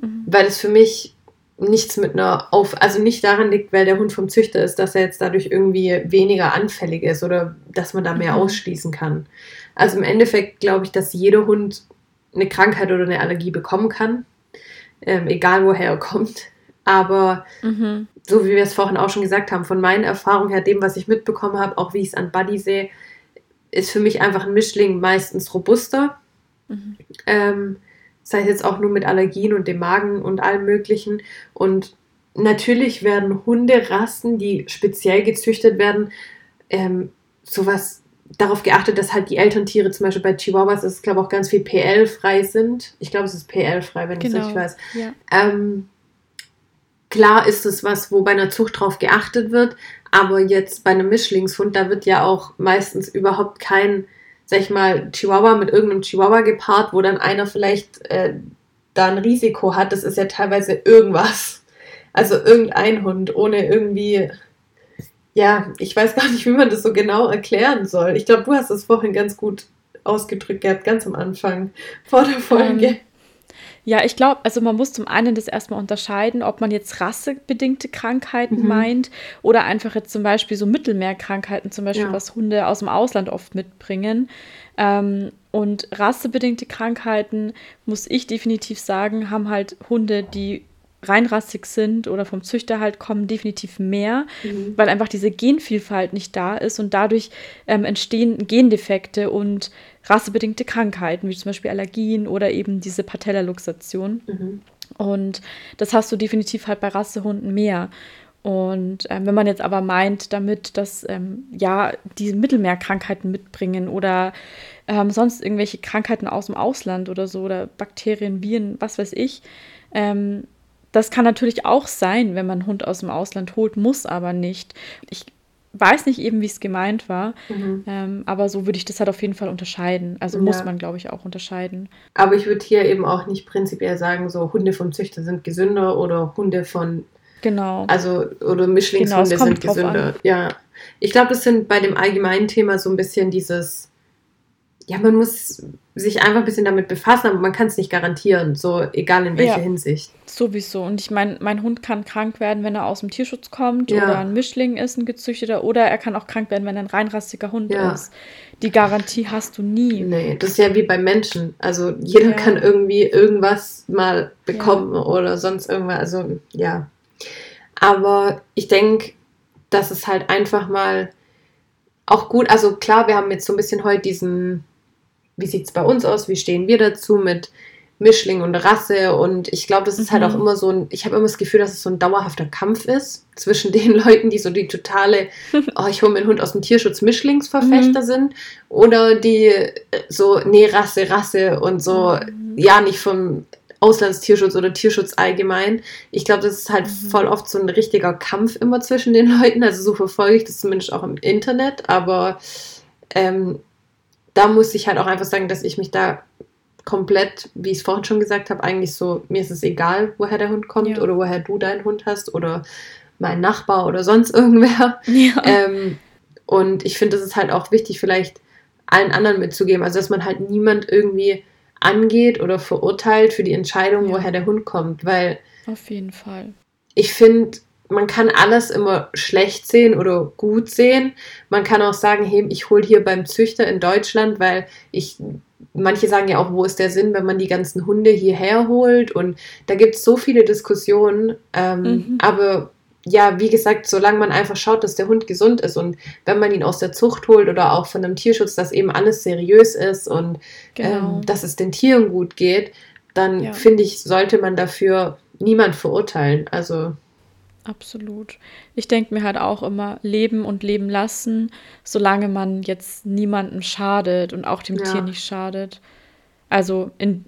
[0.00, 0.24] mhm.
[0.24, 1.14] weil es für mich
[1.60, 4.94] nichts mit einer Auf, also nicht daran liegt, weil der Hund vom Züchter ist, dass
[4.94, 8.38] er jetzt dadurch irgendwie weniger anfällig ist oder dass man da mehr mhm.
[8.38, 9.26] ausschließen kann.
[9.74, 11.82] Also im Endeffekt glaube ich, dass jeder Hund
[12.34, 14.24] eine Krankheit oder eine Allergie bekommen kann,
[15.02, 16.46] ähm, egal woher er kommt.
[16.84, 18.08] Aber mhm.
[18.26, 20.96] so wie wir es vorhin auch schon gesagt haben, von meinen Erfahrungen her, dem, was
[20.96, 22.88] ich mitbekommen habe, auch wie ich es an Buddy sehe,
[23.70, 26.18] ist für mich einfach ein Mischling meistens robuster.
[26.68, 26.96] Mhm.
[27.26, 27.76] Ähm,
[28.30, 31.22] sei es jetzt auch nur mit Allergien und dem Magen und allem Möglichen.
[31.52, 31.96] Und
[32.34, 36.12] natürlich werden Hunderassen, die speziell gezüchtet werden,
[36.68, 37.10] ähm,
[37.42, 38.02] sowas
[38.38, 41.48] darauf geachtet, dass halt die Elterntiere, zum Beispiel bei Chihuahuas, ist glaube ich auch ganz
[41.48, 42.94] viel PL-frei sind.
[43.00, 44.36] Ich glaube, es ist PL-frei, wenn genau.
[44.36, 44.76] ich es richtig weiß.
[44.94, 45.12] Ja.
[45.32, 45.88] Ähm,
[47.08, 49.76] klar ist es was, wo bei einer Zucht drauf geachtet wird,
[50.12, 54.06] Aber jetzt bei einem Mischlingshund, da wird ja auch meistens überhaupt kein,
[54.50, 58.34] sag ich mal, Chihuahua mit irgendeinem Chihuahua gepaart, wo dann einer vielleicht äh,
[58.94, 59.92] da ein Risiko hat.
[59.92, 61.62] Das ist ja teilweise irgendwas.
[62.12, 64.28] Also irgendein Hund, ohne irgendwie
[65.34, 68.16] ja, ich weiß gar nicht, wie man das so genau erklären soll.
[68.16, 69.66] Ich glaube, du hast es vorhin ganz gut
[70.02, 71.70] ausgedrückt gehabt, ganz am Anfang
[72.04, 72.86] vor der Folge.
[72.86, 72.96] Ähm,
[73.90, 77.88] ja, ich glaube, also man muss zum einen das erstmal unterscheiden, ob man jetzt rassebedingte
[77.88, 78.68] Krankheiten mhm.
[78.68, 79.10] meint
[79.42, 82.12] oder einfach jetzt zum Beispiel so Mittelmeerkrankheiten, zum Beispiel, ja.
[82.12, 84.30] was Hunde aus dem Ausland oft mitbringen.
[84.76, 87.52] Ähm, und rassebedingte Krankheiten,
[87.84, 90.64] muss ich definitiv sagen, haben halt Hunde, die
[91.02, 94.74] reinrassig sind oder vom Züchter halt kommen, definitiv mehr, mhm.
[94.76, 97.30] weil einfach diese Genvielfalt nicht da ist und dadurch
[97.66, 99.70] ähm, entstehen Gendefekte und
[100.04, 104.20] rassebedingte Krankheiten, wie zum Beispiel Allergien oder eben diese Patellaluxation.
[104.26, 104.62] Mhm.
[104.98, 105.40] Und
[105.76, 107.90] das hast du definitiv halt bei Rassehunden mehr.
[108.42, 114.32] Und ähm, wenn man jetzt aber meint damit, dass ähm, ja die Mittelmeerkrankheiten mitbringen oder
[114.88, 119.42] ähm, sonst irgendwelche Krankheiten aus dem Ausland oder so oder Bakterien, Viren, was weiß ich,
[119.92, 120.44] ähm,
[120.92, 124.32] das kann natürlich auch sein, wenn man einen Hund aus dem Ausland holt, muss aber
[124.32, 124.74] nicht.
[125.08, 125.26] Ich
[125.72, 127.84] weiß nicht eben, wie es gemeint war, mhm.
[127.86, 130.16] ähm, aber so würde ich das halt auf jeden Fall unterscheiden.
[130.18, 130.44] Also ja.
[130.44, 131.88] muss man, glaube ich, auch unterscheiden.
[132.14, 135.96] Aber ich würde hier eben auch nicht prinzipiell sagen, so Hunde vom Züchter sind gesünder
[135.96, 137.04] oder Hunde von
[137.42, 137.86] Genau.
[137.86, 140.06] Also, oder Mischlingshunde genau, sind gesünder.
[140.08, 140.14] An.
[140.24, 140.48] Ja.
[140.98, 143.90] Ich glaube, das sind bei dem allgemeinen Thema so ein bisschen dieses
[144.90, 145.62] ja, man muss
[146.00, 149.38] sich einfach ein bisschen damit befassen, aber man kann es nicht garantieren, so egal in
[149.38, 150.10] welcher ja, Hinsicht.
[150.26, 150.82] Sowieso.
[150.82, 154.04] Und ich meine, mein Hund kann krank werden, wenn er aus dem Tierschutz kommt ja.
[154.04, 156.88] oder ein Mischling ist, ein gezüchteter, oder er kann auch krank werden, wenn er ein
[156.88, 157.92] reinrassiger Hund ja.
[157.92, 158.12] ist.
[158.62, 160.02] Die Garantie hast du nie.
[160.02, 161.54] Nee, das ist ja wie beim Menschen.
[161.58, 165.98] Also jeder kann irgendwie irgendwas mal bekommen oder sonst irgendwas.
[165.98, 166.88] Also ja.
[167.74, 169.12] Aber ich denke,
[169.70, 171.10] dass es halt einfach mal
[172.06, 174.64] auch gut, also klar, wir haben jetzt so ein bisschen heute diesen
[175.40, 177.50] wie sieht es bei uns aus, wie stehen wir dazu mit
[178.00, 180.14] Mischling und Rasse und ich glaube, das ist mhm.
[180.14, 180.40] halt auch mhm.
[180.40, 183.26] immer so ein, ich habe immer das Gefühl, dass es so ein dauerhafter Kampf ist
[183.36, 185.28] zwischen den Leuten, die so die totale,
[185.76, 188.06] oh, ich hole meinen Hund aus dem Tierschutz Mischlingsverfechter mhm.
[188.06, 188.34] sind
[188.70, 189.72] oder die äh,
[190.08, 192.56] so, nee, Rasse, Rasse und so, mhm.
[192.56, 193.44] ja, nicht vom
[193.80, 195.82] Auslandstierschutz oder Tierschutz allgemein.
[196.10, 197.10] Ich glaube, das ist halt mhm.
[197.10, 200.60] voll oft so ein richtiger Kampf immer zwischen den Leuten, also so verfolge ich das
[200.60, 202.38] zumindest auch im Internet, aber
[203.14, 203.58] ähm,
[204.40, 206.22] da muss ich halt auch einfach sagen, dass ich mich da
[206.86, 210.38] komplett, wie ich es vorhin schon gesagt habe, eigentlich so, mir ist es egal, woher
[210.38, 211.02] der Hund kommt ja.
[211.02, 212.62] oder woher du deinen Hund hast oder
[213.18, 215.00] mein Nachbar oder sonst irgendwer.
[215.06, 215.34] Ja.
[215.44, 215.98] Ähm,
[216.46, 218.40] und ich finde, das ist halt auch wichtig, vielleicht
[218.86, 219.82] allen anderen mitzugeben.
[219.82, 221.44] Also, dass man halt niemand irgendwie
[221.78, 224.14] angeht oder verurteilt für die Entscheidung, ja.
[224.14, 225.04] woher der Hund kommt.
[225.04, 225.38] Weil.
[225.66, 226.54] Auf jeden Fall.
[226.94, 227.58] Ich finde,
[227.90, 231.12] man kann alles immer schlecht sehen oder gut sehen.
[231.48, 235.16] Man kann auch sagen, hey, ich hole hier beim Züchter in Deutschland, weil ich,
[235.74, 239.10] manche sagen ja auch, wo ist der Sinn, wenn man die ganzen Hunde hierher holt?
[239.12, 241.36] Und da gibt es so viele Diskussionen.
[241.52, 242.18] Ähm, mhm.
[242.20, 242.70] Aber
[243.06, 246.52] ja, wie gesagt, solange man einfach schaut, dass der Hund gesund ist und wenn man
[246.52, 250.06] ihn aus der Zucht holt oder auch von einem Tierschutz, dass eben alles seriös ist
[250.06, 250.38] und
[250.74, 251.16] genau.
[251.16, 252.72] ähm, dass es den Tieren gut geht,
[253.14, 253.52] dann ja.
[253.52, 256.46] finde ich, sollte man dafür niemand verurteilen.
[256.50, 256.92] Also
[257.64, 258.38] Absolut.
[258.74, 261.50] Ich denke mir halt auch immer, leben und leben lassen,
[261.84, 264.84] solange man jetzt niemandem schadet und auch dem ja.
[264.84, 265.80] Tier nicht schadet.
[266.48, 267.24] Also, in,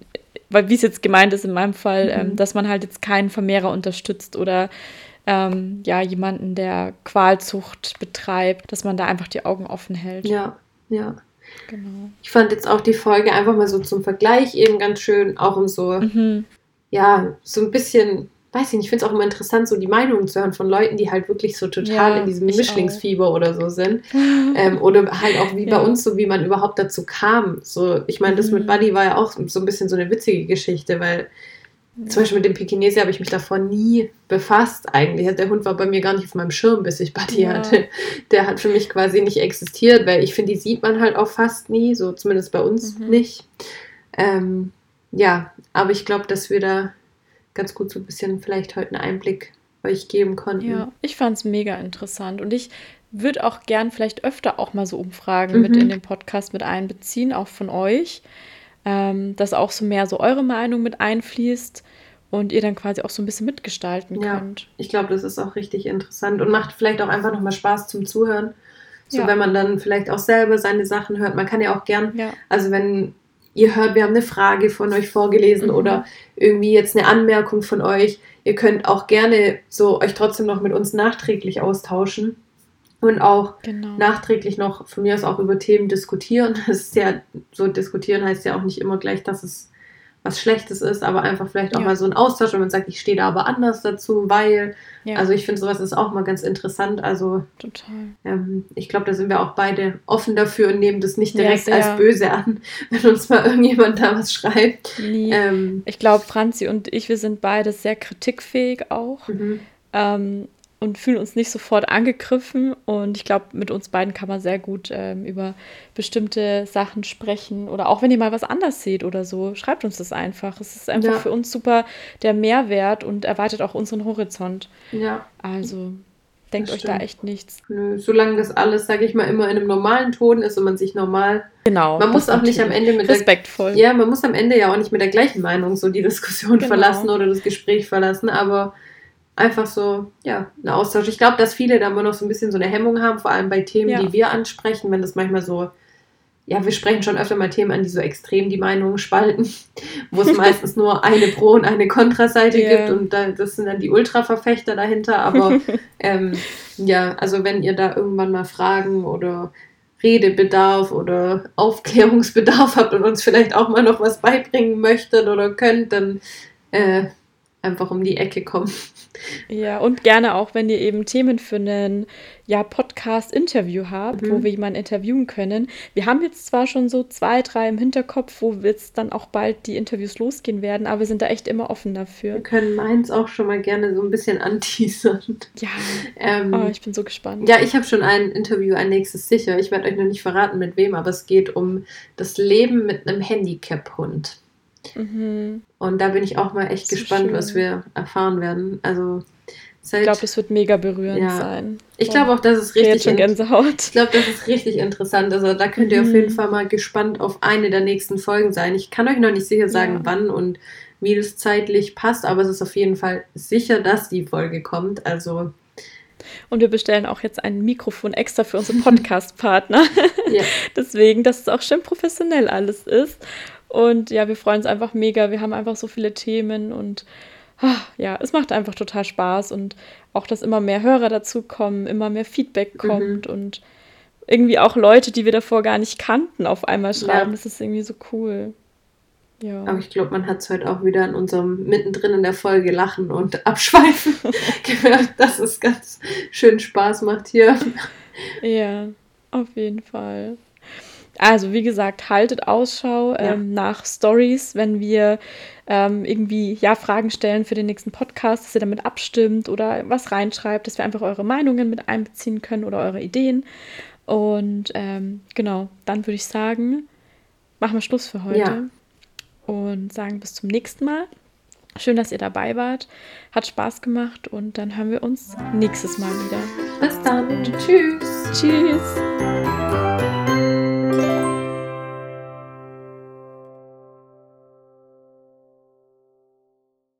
[0.49, 2.31] weil wie es jetzt gemeint ist in meinem Fall, ähm, mhm.
[2.31, 4.69] ähm, dass man halt jetzt keinen Vermehrer unterstützt oder
[5.25, 10.25] ähm, ja, jemanden, der Qualzucht betreibt, dass man da einfach die Augen offen hält.
[10.25, 10.57] Ja,
[10.89, 11.15] ja.
[11.67, 12.09] Genau.
[12.21, 15.57] Ich fand jetzt auch die Folge einfach mal so zum Vergleich eben ganz schön, auch
[15.57, 16.45] um so, mhm.
[16.89, 19.87] ja, so ein bisschen weiß ich nicht, ich finde es auch immer interessant, so die
[19.87, 23.35] Meinungen zu hören von Leuten, die halt wirklich so total ja, in diesem Mischlingsfieber auch.
[23.35, 24.03] oder so sind.
[24.55, 25.77] ähm, oder halt auch wie ja.
[25.77, 27.59] bei uns, so wie man überhaupt dazu kam.
[27.63, 28.67] So, ich meine, das mit mhm.
[28.67, 31.27] Buddy war ja auch so ein bisschen so eine witzige Geschichte, weil
[31.97, 32.09] ja.
[32.09, 35.25] zum Beispiel mit dem Pekinese habe ich mich davor nie befasst eigentlich.
[35.25, 37.85] Also der Hund war bei mir gar nicht auf meinem Schirm, bis ich Buddy hatte.
[38.31, 41.27] Der hat für mich quasi nicht existiert, weil ich finde, die sieht man halt auch
[41.27, 43.09] fast nie, so zumindest bei uns mhm.
[43.09, 43.47] nicht.
[44.15, 44.71] Ähm,
[45.11, 46.93] ja, aber ich glaube, dass wir da
[47.53, 50.69] ganz gut so ein bisschen vielleicht heute einen Einblick euch geben konnten.
[50.69, 52.69] Ja, ich fand es mega interessant und ich
[53.11, 55.61] würde auch gern vielleicht öfter auch mal so Umfragen mhm.
[55.61, 58.23] mit in den Podcast mit einbeziehen, auch von euch,
[58.85, 61.83] ähm, dass auch so mehr so eure Meinung mit einfließt
[62.31, 64.67] und ihr dann quasi auch so ein bisschen mitgestalten ja, könnt.
[64.77, 68.07] Ich glaube, das ist auch richtig interessant und macht vielleicht auch einfach nochmal Spaß zum
[68.07, 68.55] Zuhören.
[69.07, 69.27] So, ja.
[69.27, 71.35] wenn man dann vielleicht auch selber seine Sachen hört.
[71.35, 72.33] Man kann ja auch gern, ja.
[72.49, 73.13] also wenn
[73.53, 75.75] ihr hört, wir haben eine Frage von euch vorgelesen mhm.
[75.75, 78.19] oder irgendwie jetzt eine Anmerkung von euch.
[78.43, 82.37] Ihr könnt auch gerne so euch trotzdem noch mit uns nachträglich austauschen.
[83.01, 83.97] und auch genau.
[83.97, 86.55] nachträglich noch von mir aus auch über Themen diskutieren.
[86.67, 89.69] Das ist ja so diskutieren heißt ja auch nicht immer gleich, dass es
[90.23, 91.87] was Schlechtes ist, aber einfach vielleicht auch ja.
[91.87, 94.75] mal so ein Austausch, wenn man sagt, ich stehe da aber anders dazu, weil.
[95.03, 95.17] Ja.
[95.17, 97.03] Also ich finde sowas ist auch mal ganz interessant.
[97.03, 97.93] Also total.
[98.23, 101.67] Ähm, ich glaube, da sind wir auch beide offen dafür und nehmen das nicht direkt
[101.67, 104.97] ja, als böse an, wenn uns mal irgendjemand da was schreibt.
[104.99, 109.27] Ähm, ich glaube, Franzi und ich, wir sind beide sehr kritikfähig auch.
[109.27, 109.59] Mhm.
[109.91, 110.47] Ähm,
[110.83, 112.75] und fühlen uns nicht sofort angegriffen.
[112.83, 115.53] Und ich glaube, mit uns beiden kann man sehr gut ähm, über
[115.95, 117.69] bestimmte Sachen sprechen.
[117.69, 120.59] Oder auch wenn ihr mal was anders seht oder so, schreibt uns das einfach.
[120.59, 121.19] Es ist einfach ja.
[121.19, 121.85] für uns super
[122.21, 124.67] der Mehrwert und erweitert auch unseren Horizont.
[124.91, 125.25] Ja.
[125.41, 125.93] Also
[126.51, 127.59] denkt euch da echt nichts.
[127.69, 130.77] Nö, solange das alles, sage ich mal, immer in einem normalen Ton ist und man
[130.77, 131.45] sich normal.
[131.63, 131.97] Genau.
[131.97, 133.71] Man muss auch nicht am Ende mit respektvoll.
[133.73, 136.01] Der, ja, man muss am Ende ja auch nicht mit der gleichen Meinung so die
[136.01, 136.67] Diskussion genau.
[136.67, 138.73] verlassen oder das Gespräch verlassen, aber
[139.35, 141.07] einfach so, ja, ein Austausch.
[141.07, 143.31] Ich glaube, dass viele da immer noch so ein bisschen so eine Hemmung haben, vor
[143.31, 144.01] allem bei Themen, ja.
[144.01, 145.69] die wir ansprechen, wenn das manchmal so,
[146.45, 149.47] ja, wir sprechen schon öfter mal Themen an, die so extrem die Meinungen spalten,
[150.11, 152.87] wo es meistens nur eine Pro- und eine Kontraseite yeah.
[152.87, 155.19] gibt und da, das sind dann die Ultraverfechter dahinter.
[155.19, 155.59] Aber
[155.99, 156.33] ähm,
[156.77, 159.51] ja, also wenn ihr da irgendwann mal Fragen oder
[160.03, 165.93] Redebedarf oder Aufklärungsbedarf habt und uns vielleicht auch mal noch was beibringen möchtet oder könnt,
[165.93, 166.19] dann
[166.71, 167.05] äh,
[167.63, 168.71] einfach um die Ecke kommen.
[169.47, 172.07] Ja, und gerne auch, wenn ihr eben Themen für einen
[172.45, 174.31] ja, Podcast-Interview habt, mhm.
[174.31, 175.67] wo wir jemanden interviewen können.
[175.93, 179.65] Wir haben jetzt zwar schon so zwei, drei im Hinterkopf, wo jetzt dann auch bald
[179.65, 182.35] die Interviews losgehen werden, aber wir sind da echt immer offen dafür.
[182.35, 185.21] Wir können meins auch schon mal gerne so ein bisschen anteasern.
[185.59, 185.69] Ja,
[186.17, 187.47] ähm, oh, ich bin so gespannt.
[187.47, 189.57] Ja, ich habe schon ein Interview, ein nächstes sicher.
[189.57, 191.85] Ich werde euch noch nicht verraten, mit wem, aber es geht um
[192.17, 194.42] das Leben mit einem Handicap-Hund.
[194.95, 195.63] Mhm.
[195.77, 197.33] Und da bin ich auch mal echt gespannt, schön.
[197.33, 198.79] was wir erfahren werden.
[198.83, 199.23] Also
[199.91, 201.37] halt, ich glaube, das wird mega berührend ja.
[201.37, 201.77] sein.
[201.97, 203.81] Ich glaube auch, dass es richtig schon Gänsehaut.
[203.81, 205.33] Ich glaube, das ist richtig interessant.
[205.33, 206.07] Also da könnt ihr mhm.
[206.07, 208.75] auf jeden Fall mal gespannt auf eine der nächsten Folgen sein.
[208.75, 210.01] Ich kann euch noch nicht sicher sagen, ja.
[210.03, 210.59] wann und
[211.01, 215.05] wie das zeitlich passt, aber es ist auf jeden Fall sicher, dass die Folge kommt.
[215.05, 215.51] Also
[216.49, 219.83] und wir bestellen auch jetzt ein Mikrofon extra für unsere Podcast-Partner.
[220.31, 220.43] ja.
[220.75, 223.17] Deswegen, dass es auch schön professionell alles ist.
[223.73, 225.31] Und ja, wir freuen uns einfach mega.
[225.31, 227.05] Wir haben einfach so viele Themen und
[227.57, 229.75] ach, ja, es macht einfach total Spaß und
[230.13, 232.87] auch, dass immer mehr Hörer dazukommen, immer mehr Feedback mhm.
[232.87, 233.33] kommt mhm.
[233.33, 233.61] und
[234.27, 237.31] irgendwie auch Leute, die wir davor gar nicht kannten, auf einmal schreiben.
[237.31, 237.35] Ja.
[237.35, 238.53] Das ist irgendwie so cool.
[239.41, 239.63] Ja.
[239.63, 242.71] Aber ich glaube, man hat es heute auch wieder in unserem mittendrin in der Folge
[242.71, 244.13] Lachen und Abschweifen
[244.63, 245.99] gemerkt, dass es ganz
[246.29, 247.57] schön Spaß macht hier.
[248.43, 248.89] Ja,
[249.31, 250.37] auf jeden Fall.
[251.23, 253.33] Also wie gesagt, haltet Ausschau ja.
[253.33, 255.19] ähm, nach Stories, wenn wir
[255.67, 260.11] ähm, irgendwie ja Fragen stellen für den nächsten Podcast, dass ihr damit abstimmt oder was
[260.11, 263.45] reinschreibt, dass wir einfach eure Meinungen mit einbeziehen können oder eure Ideen.
[264.05, 266.89] Und ähm, genau, dann würde ich sagen,
[267.61, 268.63] machen wir Schluss für heute ja.
[269.45, 271.05] und sagen bis zum nächsten Mal.
[271.77, 272.89] Schön, dass ihr dabei wart.
[273.31, 276.41] Hat Spaß gemacht und dann hören wir uns nächstes Mal wieder.
[276.81, 277.43] Bis dann.
[277.65, 278.41] Tschüss.
[278.41, 279.22] Tschüss.